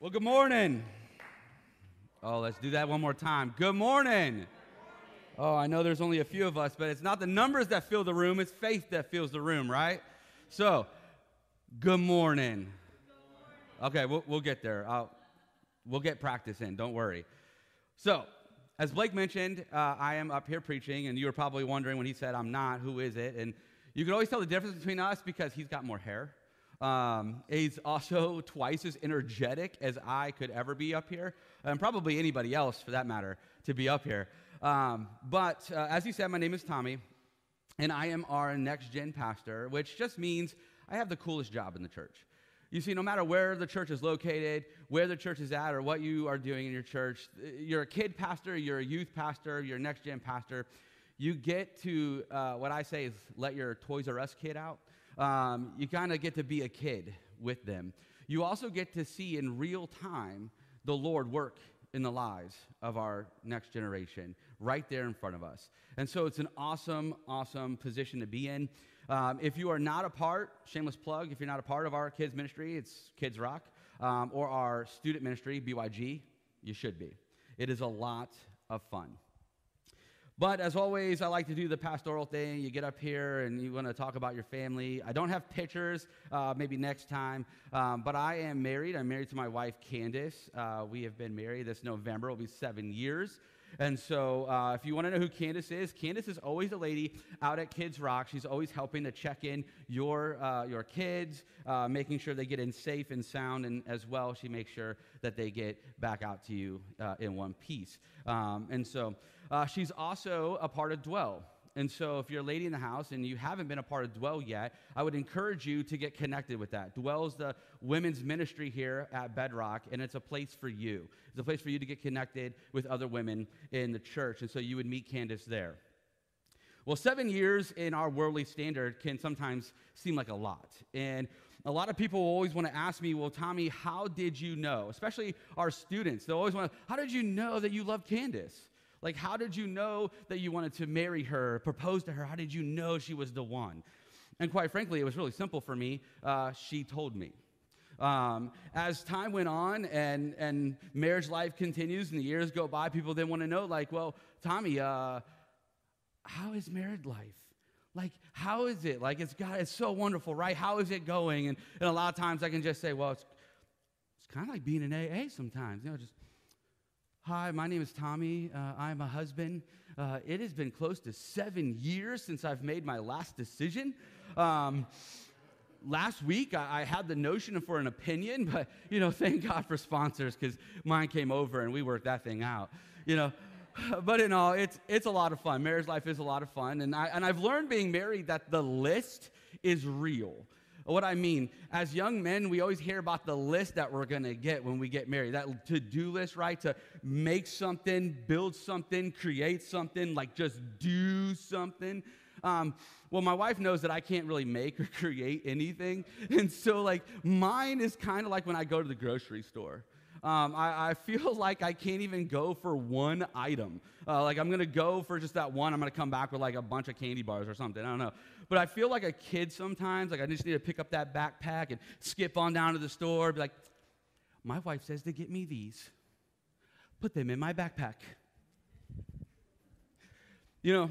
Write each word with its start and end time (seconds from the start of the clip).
Well, 0.00 0.08
good 0.08 0.22
morning. 0.22 0.82
Oh, 2.22 2.40
let's 2.40 2.56
do 2.56 2.70
that 2.70 2.88
one 2.88 3.02
more 3.02 3.12
time. 3.12 3.54
Good 3.58 3.74
morning. 3.74 4.46
Oh, 5.36 5.54
I 5.54 5.66
know 5.66 5.82
there's 5.82 6.00
only 6.00 6.20
a 6.20 6.24
few 6.24 6.46
of 6.46 6.56
us, 6.56 6.72
but 6.74 6.88
it's 6.88 7.02
not 7.02 7.20
the 7.20 7.26
numbers 7.26 7.68
that 7.68 7.86
fill 7.86 8.02
the 8.02 8.14
room, 8.14 8.40
it's 8.40 8.50
faith 8.50 8.88
that 8.92 9.10
fills 9.10 9.30
the 9.30 9.42
room, 9.42 9.70
right? 9.70 10.00
So, 10.48 10.86
good 11.80 12.00
morning. 12.00 12.72
Okay, 13.82 14.06
we'll, 14.06 14.24
we'll 14.26 14.40
get 14.40 14.62
there. 14.62 14.86
I'll, 14.88 15.10
we'll 15.84 16.00
get 16.00 16.18
practice 16.18 16.62
in, 16.62 16.76
don't 16.76 16.94
worry. 16.94 17.26
So, 17.94 18.24
as 18.78 18.92
Blake 18.92 19.12
mentioned, 19.12 19.66
uh, 19.70 19.96
I 19.98 20.14
am 20.14 20.30
up 20.30 20.48
here 20.48 20.62
preaching, 20.62 21.08
and 21.08 21.18
you 21.18 21.26
were 21.26 21.32
probably 21.32 21.64
wondering 21.64 21.98
when 21.98 22.06
he 22.06 22.14
said, 22.14 22.34
I'm 22.34 22.50
not, 22.50 22.80
who 22.80 23.00
is 23.00 23.18
it? 23.18 23.34
And 23.36 23.52
you 23.92 24.06
can 24.06 24.14
always 24.14 24.30
tell 24.30 24.40
the 24.40 24.46
difference 24.46 24.76
between 24.76 24.98
us 24.98 25.20
because 25.22 25.52
he's 25.52 25.68
got 25.68 25.84
more 25.84 25.98
hair. 25.98 26.32
Um, 26.80 27.42
he's 27.48 27.78
also 27.84 28.40
twice 28.46 28.84
as 28.84 28.96
energetic 29.02 29.76
as 29.80 29.98
I 30.06 30.30
could 30.32 30.50
ever 30.50 30.74
be 30.74 30.94
up 30.94 31.08
here, 31.08 31.34
and 31.64 31.78
probably 31.78 32.18
anybody 32.18 32.54
else 32.54 32.80
for 32.80 32.92
that 32.92 33.06
matter 33.06 33.36
to 33.66 33.74
be 33.74 33.88
up 33.88 34.04
here. 34.04 34.28
Um, 34.62 35.08
but 35.28 35.70
uh, 35.74 35.86
as 35.90 36.04
he 36.04 36.12
said, 36.12 36.28
my 36.28 36.38
name 36.38 36.54
is 36.54 36.62
Tommy, 36.62 36.98
and 37.78 37.92
I 37.92 38.06
am 38.06 38.24
our 38.28 38.56
next 38.56 38.92
gen 38.92 39.12
pastor, 39.12 39.68
which 39.68 39.98
just 39.98 40.18
means 40.18 40.54
I 40.88 40.96
have 40.96 41.08
the 41.08 41.16
coolest 41.16 41.52
job 41.52 41.76
in 41.76 41.82
the 41.82 41.88
church. 41.88 42.26
You 42.70 42.80
see, 42.80 42.94
no 42.94 43.02
matter 43.02 43.24
where 43.24 43.56
the 43.56 43.66
church 43.66 43.90
is 43.90 44.00
located, 44.00 44.64
where 44.88 45.08
the 45.08 45.16
church 45.16 45.40
is 45.40 45.50
at, 45.50 45.74
or 45.74 45.82
what 45.82 46.00
you 46.00 46.28
are 46.28 46.38
doing 46.38 46.66
in 46.66 46.72
your 46.72 46.82
church, 46.82 47.28
you're 47.58 47.82
a 47.82 47.86
kid 47.86 48.16
pastor, 48.16 48.56
you're 48.56 48.78
a 48.78 48.84
youth 48.84 49.12
pastor, 49.14 49.60
you're 49.60 49.76
a 49.76 49.80
next 49.80 50.04
gen 50.04 50.20
pastor. 50.20 50.66
You 51.18 51.34
get 51.34 51.82
to, 51.82 52.24
uh, 52.30 52.54
what 52.54 52.70
I 52.70 52.82
say 52.82 53.06
is, 53.06 53.12
let 53.36 53.54
your 53.54 53.74
Toys 53.74 54.08
R 54.08 54.20
Us 54.20 54.34
kid 54.40 54.56
out 54.56 54.78
um, 55.20 55.72
you 55.76 55.86
kind 55.86 56.12
of 56.12 56.20
get 56.20 56.34
to 56.34 56.42
be 56.42 56.62
a 56.62 56.68
kid 56.68 57.14
with 57.40 57.64
them. 57.64 57.92
You 58.26 58.42
also 58.42 58.68
get 58.68 58.92
to 58.94 59.04
see 59.04 59.36
in 59.36 59.58
real 59.58 59.86
time 59.86 60.50
the 60.84 60.94
Lord 60.94 61.30
work 61.30 61.58
in 61.92 62.02
the 62.02 62.10
lives 62.10 62.56
of 62.82 62.96
our 62.96 63.26
next 63.44 63.72
generation 63.72 64.34
right 64.60 64.88
there 64.88 65.04
in 65.04 65.14
front 65.14 65.34
of 65.34 65.42
us. 65.42 65.68
And 65.96 66.08
so 66.08 66.26
it's 66.26 66.38
an 66.38 66.48
awesome, 66.56 67.14
awesome 67.28 67.76
position 67.76 68.20
to 68.20 68.26
be 68.26 68.48
in. 68.48 68.68
Um, 69.08 69.38
if 69.42 69.58
you 69.58 69.70
are 69.70 69.78
not 69.78 70.04
a 70.04 70.10
part, 70.10 70.52
shameless 70.64 70.96
plug, 70.96 71.32
if 71.32 71.40
you're 71.40 71.48
not 71.48 71.58
a 71.58 71.64
part 71.64 71.86
of 71.86 71.94
our 71.94 72.10
kids' 72.10 72.34
ministry, 72.34 72.76
it's 72.76 73.10
Kids 73.16 73.38
Rock, 73.38 73.64
um, 74.00 74.30
or 74.32 74.48
our 74.48 74.86
student 74.86 75.24
ministry, 75.24 75.60
BYG, 75.60 76.20
you 76.62 76.72
should 76.72 76.98
be. 76.98 77.16
It 77.58 77.68
is 77.68 77.80
a 77.80 77.86
lot 77.86 78.32
of 78.70 78.80
fun. 78.90 79.10
But 80.40 80.58
as 80.58 80.74
always, 80.74 81.20
I 81.20 81.26
like 81.26 81.46
to 81.48 81.54
do 81.54 81.68
the 81.68 81.76
pastoral 81.76 82.24
thing. 82.24 82.60
You 82.60 82.70
get 82.70 82.82
up 82.82 82.98
here 82.98 83.40
and 83.40 83.60
you 83.60 83.74
want 83.74 83.86
to 83.86 83.92
talk 83.92 84.16
about 84.16 84.34
your 84.34 84.44
family. 84.44 85.02
I 85.06 85.12
don't 85.12 85.28
have 85.28 85.50
pictures, 85.50 86.06
uh, 86.32 86.54
maybe 86.56 86.78
next 86.78 87.10
time. 87.10 87.44
Um, 87.74 88.00
but 88.02 88.16
I 88.16 88.36
am 88.36 88.62
married. 88.62 88.96
I'm 88.96 89.06
married 89.06 89.28
to 89.28 89.36
my 89.36 89.48
wife, 89.48 89.74
Candace. 89.82 90.48
Uh, 90.56 90.86
we 90.90 91.02
have 91.02 91.18
been 91.18 91.36
married 91.36 91.66
this 91.66 91.84
November, 91.84 92.28
it'll 92.28 92.38
be 92.38 92.46
seven 92.46 92.90
years. 92.90 93.38
And 93.78 93.98
so, 93.98 94.48
uh, 94.48 94.74
if 94.74 94.84
you 94.84 94.94
want 94.94 95.06
to 95.06 95.10
know 95.10 95.18
who 95.18 95.28
Candace 95.28 95.70
is, 95.70 95.92
Candace 95.92 96.26
is 96.26 96.38
always 96.38 96.72
a 96.72 96.76
lady 96.76 97.12
out 97.42 97.58
at 97.58 97.72
Kids 97.72 98.00
Rock. 98.00 98.28
She's 98.28 98.44
always 98.44 98.70
helping 98.70 99.04
to 99.04 99.12
check 99.12 99.44
in 99.44 99.64
your, 99.88 100.42
uh, 100.42 100.64
your 100.64 100.82
kids, 100.82 101.44
uh, 101.66 101.86
making 101.86 102.18
sure 102.18 102.34
they 102.34 102.46
get 102.46 102.58
in 102.58 102.72
safe 102.72 103.10
and 103.10 103.24
sound, 103.24 103.66
and 103.66 103.82
as 103.86 104.06
well, 104.06 104.34
she 104.34 104.48
makes 104.48 104.72
sure 104.72 104.96
that 105.20 105.36
they 105.36 105.50
get 105.50 105.78
back 106.00 106.22
out 106.22 106.44
to 106.46 106.54
you 106.54 106.80
uh, 106.98 107.14
in 107.20 107.36
one 107.36 107.54
piece. 107.54 107.98
Um, 108.26 108.66
and 108.70 108.86
so, 108.86 109.14
uh, 109.50 109.66
she's 109.66 109.90
also 109.90 110.58
a 110.60 110.68
part 110.68 110.92
of 110.92 111.02
Dwell. 111.02 111.42
And 111.76 111.88
so, 111.90 112.18
if 112.18 112.30
you're 112.30 112.40
a 112.40 112.44
lady 112.44 112.66
in 112.66 112.72
the 112.72 112.78
house 112.78 113.12
and 113.12 113.24
you 113.24 113.36
haven't 113.36 113.68
been 113.68 113.78
a 113.78 113.82
part 113.82 114.04
of 114.04 114.12
Dwell 114.12 114.42
yet, 114.42 114.74
I 114.96 115.04
would 115.04 115.14
encourage 115.14 115.66
you 115.66 115.84
to 115.84 115.96
get 115.96 116.16
connected 116.16 116.58
with 116.58 116.72
that. 116.72 116.94
Dwell 116.94 117.26
is 117.26 117.34
the 117.34 117.54
women's 117.80 118.24
ministry 118.24 118.70
here 118.70 119.08
at 119.12 119.36
Bedrock, 119.36 119.82
and 119.92 120.02
it's 120.02 120.16
a 120.16 120.20
place 120.20 120.56
for 120.60 120.68
you. 120.68 121.08
It's 121.28 121.38
a 121.38 121.44
place 121.44 121.60
for 121.60 121.70
you 121.70 121.78
to 121.78 121.86
get 121.86 122.02
connected 122.02 122.54
with 122.72 122.86
other 122.86 123.06
women 123.06 123.46
in 123.70 123.92
the 123.92 124.00
church. 124.00 124.40
And 124.40 124.50
so, 124.50 124.58
you 124.58 124.76
would 124.76 124.86
meet 124.86 125.08
Candace 125.08 125.44
there. 125.44 125.76
Well, 126.86 126.96
seven 126.96 127.28
years 127.28 127.70
in 127.72 127.94
our 127.94 128.10
worldly 128.10 128.44
standard 128.44 128.98
can 128.98 129.18
sometimes 129.18 129.72
seem 129.94 130.16
like 130.16 130.28
a 130.28 130.34
lot. 130.34 130.70
And 130.92 131.28
a 131.64 131.70
lot 131.70 131.88
of 131.88 131.96
people 131.96 132.18
always 132.18 132.52
want 132.52 132.66
to 132.66 132.74
ask 132.74 133.00
me, 133.00 133.14
well, 133.14 133.30
Tommy, 133.30 133.68
how 133.68 134.08
did 134.08 134.40
you 134.40 134.56
know? 134.56 134.88
Especially 134.90 135.36
our 135.56 135.70
students. 135.70 136.24
They'll 136.24 136.38
always 136.38 136.54
want 136.54 136.72
to, 136.72 136.78
how 136.88 136.96
did 136.96 137.12
you 137.12 137.22
know 137.22 137.60
that 137.60 137.70
you 137.70 137.84
loved 137.84 138.08
Candace? 138.08 138.68
Like, 139.02 139.16
how 139.16 139.36
did 139.36 139.56
you 139.56 139.66
know 139.66 140.10
that 140.28 140.38
you 140.40 140.52
wanted 140.52 140.74
to 140.74 140.86
marry 140.86 141.22
her, 141.24 141.60
propose 141.60 142.02
to 142.04 142.12
her? 142.12 142.24
How 142.24 142.34
did 142.34 142.52
you 142.52 142.62
know 142.62 142.98
she 142.98 143.14
was 143.14 143.32
the 143.32 143.42
one? 143.42 143.82
And 144.38 144.50
quite 144.50 144.70
frankly, 144.70 145.00
it 145.00 145.04
was 145.04 145.16
really 145.16 145.30
simple 145.30 145.60
for 145.60 145.74
me. 145.74 146.00
Uh, 146.22 146.52
she 146.52 146.84
told 146.84 147.16
me. 147.16 147.32
Um, 147.98 148.52
as 148.74 149.04
time 149.04 149.30
went 149.32 149.48
on 149.48 149.84
and, 149.84 150.34
and 150.38 150.76
marriage 150.94 151.28
life 151.28 151.56
continues 151.56 152.10
and 152.10 152.18
the 152.18 152.24
years 152.24 152.50
go 152.50 152.66
by, 152.66 152.88
people 152.88 153.12
then 153.12 153.28
want 153.28 153.42
to 153.42 153.46
know, 153.46 153.66
like, 153.66 153.92
well, 153.92 154.16
Tommy, 154.42 154.80
uh, 154.80 155.20
how 156.24 156.52
is 156.54 156.70
married 156.70 157.04
life? 157.04 157.34
Like, 157.94 158.12
how 158.32 158.66
is 158.66 158.84
it? 158.84 159.02
Like, 159.02 159.20
it's 159.20 159.34
got, 159.34 159.60
it's 159.60 159.70
so 159.70 159.92
wonderful, 159.92 160.34
right? 160.34 160.56
How 160.56 160.78
is 160.78 160.90
it 160.90 161.04
going? 161.04 161.48
And, 161.48 161.58
and 161.80 161.88
a 161.88 161.92
lot 161.92 162.08
of 162.08 162.14
times 162.14 162.42
I 162.42 162.48
can 162.48 162.62
just 162.62 162.80
say, 162.80 162.94
well, 162.94 163.10
it's, 163.10 163.26
it's 164.18 164.32
kind 164.32 164.48
of 164.48 164.54
like 164.54 164.64
being 164.64 164.82
in 164.82 164.92
AA 164.92 165.28
sometimes, 165.28 165.84
you 165.84 165.90
know, 165.90 165.96
just 165.96 166.14
Hi, 167.30 167.52
my 167.52 167.68
name 167.68 167.80
is 167.80 167.92
Tommy. 167.92 168.50
Uh, 168.52 168.58
I'm 168.76 169.00
a 169.00 169.06
husband. 169.06 169.62
Uh, 169.96 170.18
it 170.26 170.40
has 170.40 170.52
been 170.52 170.72
close 170.72 170.98
to 170.98 171.12
seven 171.12 171.76
years 171.78 172.24
since 172.24 172.44
I've 172.44 172.64
made 172.64 172.84
my 172.84 172.98
last 172.98 173.36
decision. 173.36 173.94
Um, 174.36 174.84
last 175.86 176.24
week, 176.24 176.54
I, 176.54 176.80
I, 176.80 176.84
had 176.84 177.06
the 177.06 177.14
notion 177.14 177.60
for 177.60 177.78
an 177.78 177.86
opinion, 177.86 178.46
but, 178.52 178.66
you 178.88 178.98
know, 178.98 179.12
thank 179.12 179.46
God 179.46 179.64
for 179.66 179.76
sponsors 179.76 180.34
because 180.34 180.58
mine 180.82 181.06
came 181.06 181.30
over 181.30 181.60
and 181.60 181.72
we 181.72 181.82
worked 181.82 182.06
that 182.06 182.24
thing 182.24 182.42
out, 182.42 182.68
you 183.06 183.14
know. 183.14 183.32
But 184.02 184.20
in 184.20 184.32
all, 184.32 184.54
it's, 184.54 184.80
it's 184.88 185.06
a 185.06 185.12
lot 185.12 185.30
of 185.30 185.38
fun. 185.40 185.62
Marriage 185.62 185.86
life 185.86 186.08
is 186.08 186.18
a 186.18 186.24
lot 186.24 186.42
of 186.42 186.50
fun. 186.50 186.80
And, 186.80 186.96
I, 186.96 187.10
and 187.14 187.24
I've 187.24 187.38
learned 187.38 187.68
being 187.68 187.92
married 187.92 188.26
that 188.26 188.50
the 188.50 188.60
list 188.60 189.30
is 189.62 189.86
real. 189.86 190.34
What 190.84 191.04
I 191.04 191.14
mean, 191.14 191.50
as 191.72 191.94
young 191.94 192.22
men, 192.22 192.48
we 192.48 192.60
always 192.60 192.78
hear 192.78 192.98
about 192.98 193.26
the 193.26 193.36
list 193.36 193.74
that 193.76 193.92
we're 193.92 194.06
to 194.06 194.34
get 194.34 194.64
when 194.64 194.78
we 194.78 194.88
get 194.88 195.08
married. 195.08 195.34
That 195.34 195.66
to 195.66 195.80
do 195.80 196.10
list, 196.10 196.36
right? 196.36 196.60
To 196.60 196.74
make 197.02 197.46
something, 197.46 198.16
build 198.26 198.56
something, 198.56 199.12
create 199.12 199.62
something, 199.62 200.14
like 200.14 200.34
just 200.34 200.60
do 200.78 201.34
something. 201.34 202.02
Um, 202.42 202.74
well, 203.10 203.22
my 203.22 203.34
wife 203.34 203.58
knows 203.58 203.82
that 203.82 203.90
I 203.90 204.00
can't 204.00 204.26
really 204.26 204.44
make 204.44 204.80
or 204.80 204.88
create 204.98 205.42
anything. 205.44 206.04
And 206.30 206.50
so, 206.50 206.82
like, 206.82 207.02
mine 207.22 207.80
is 207.80 207.96
kind 207.96 208.24
of 208.24 208.30
like 208.30 208.46
when 208.46 208.56
I 208.56 208.64
go 208.64 208.82
to 208.82 208.88
the 208.88 208.94
grocery 208.94 209.42
store. 209.42 209.84
Um, 210.22 210.54
I, 210.54 210.90
I, 210.90 210.94
feel 210.94 211.34
like 211.46 211.62
I 211.62 211.72
can't 211.72 212.02
even 212.02 212.26
go 212.26 212.52
for 212.52 212.76
one 212.76 213.26
item. 213.34 213.80
Uh, 214.06 214.22
like 214.22 214.38
I'm 214.38 214.50
gonna 214.50 214.66
go 214.66 215.02
for 215.02 215.18
just 215.18 215.34
that 215.34 215.52
one. 215.52 215.72
I'm 215.72 215.80
gonna 215.80 215.90
come 215.90 216.10
back 216.10 216.32
with 216.32 216.42
like 216.42 216.56
a 216.56 216.62
bunch 216.62 216.88
of 216.88 216.98
candy 216.98 217.22
bars 217.22 217.48
or 217.48 217.54
something. 217.54 217.82
I 217.82 217.88
don't 217.88 217.98
know. 217.98 218.12
But 218.50 218.58
I 218.58 218.66
feel 218.66 218.90
like 218.90 219.04
a 219.04 219.12
kid 219.12 219.52
sometimes. 219.52 220.10
Like 220.10 220.20
I 220.20 220.26
just 220.26 220.44
need 220.44 220.52
to 220.52 220.58
pick 220.58 220.80
up 220.80 220.90
that 220.90 221.14
backpack 221.14 221.70
and 221.70 221.78
skip 222.00 222.36
on 222.36 222.52
down 222.52 222.74
to 222.74 222.80
the 222.80 222.88
store. 222.88 223.32
Be 223.32 223.40
like, 223.40 223.52
my 224.44 224.58
wife 224.58 224.84
says 224.84 225.02
to 225.04 225.12
get 225.12 225.30
me 225.30 225.44
these. 225.44 225.88
Put 227.00 227.14
them 227.14 227.30
in 227.30 227.38
my 227.38 227.52
backpack. 227.52 227.94
You 230.62 230.72
know. 230.74 230.90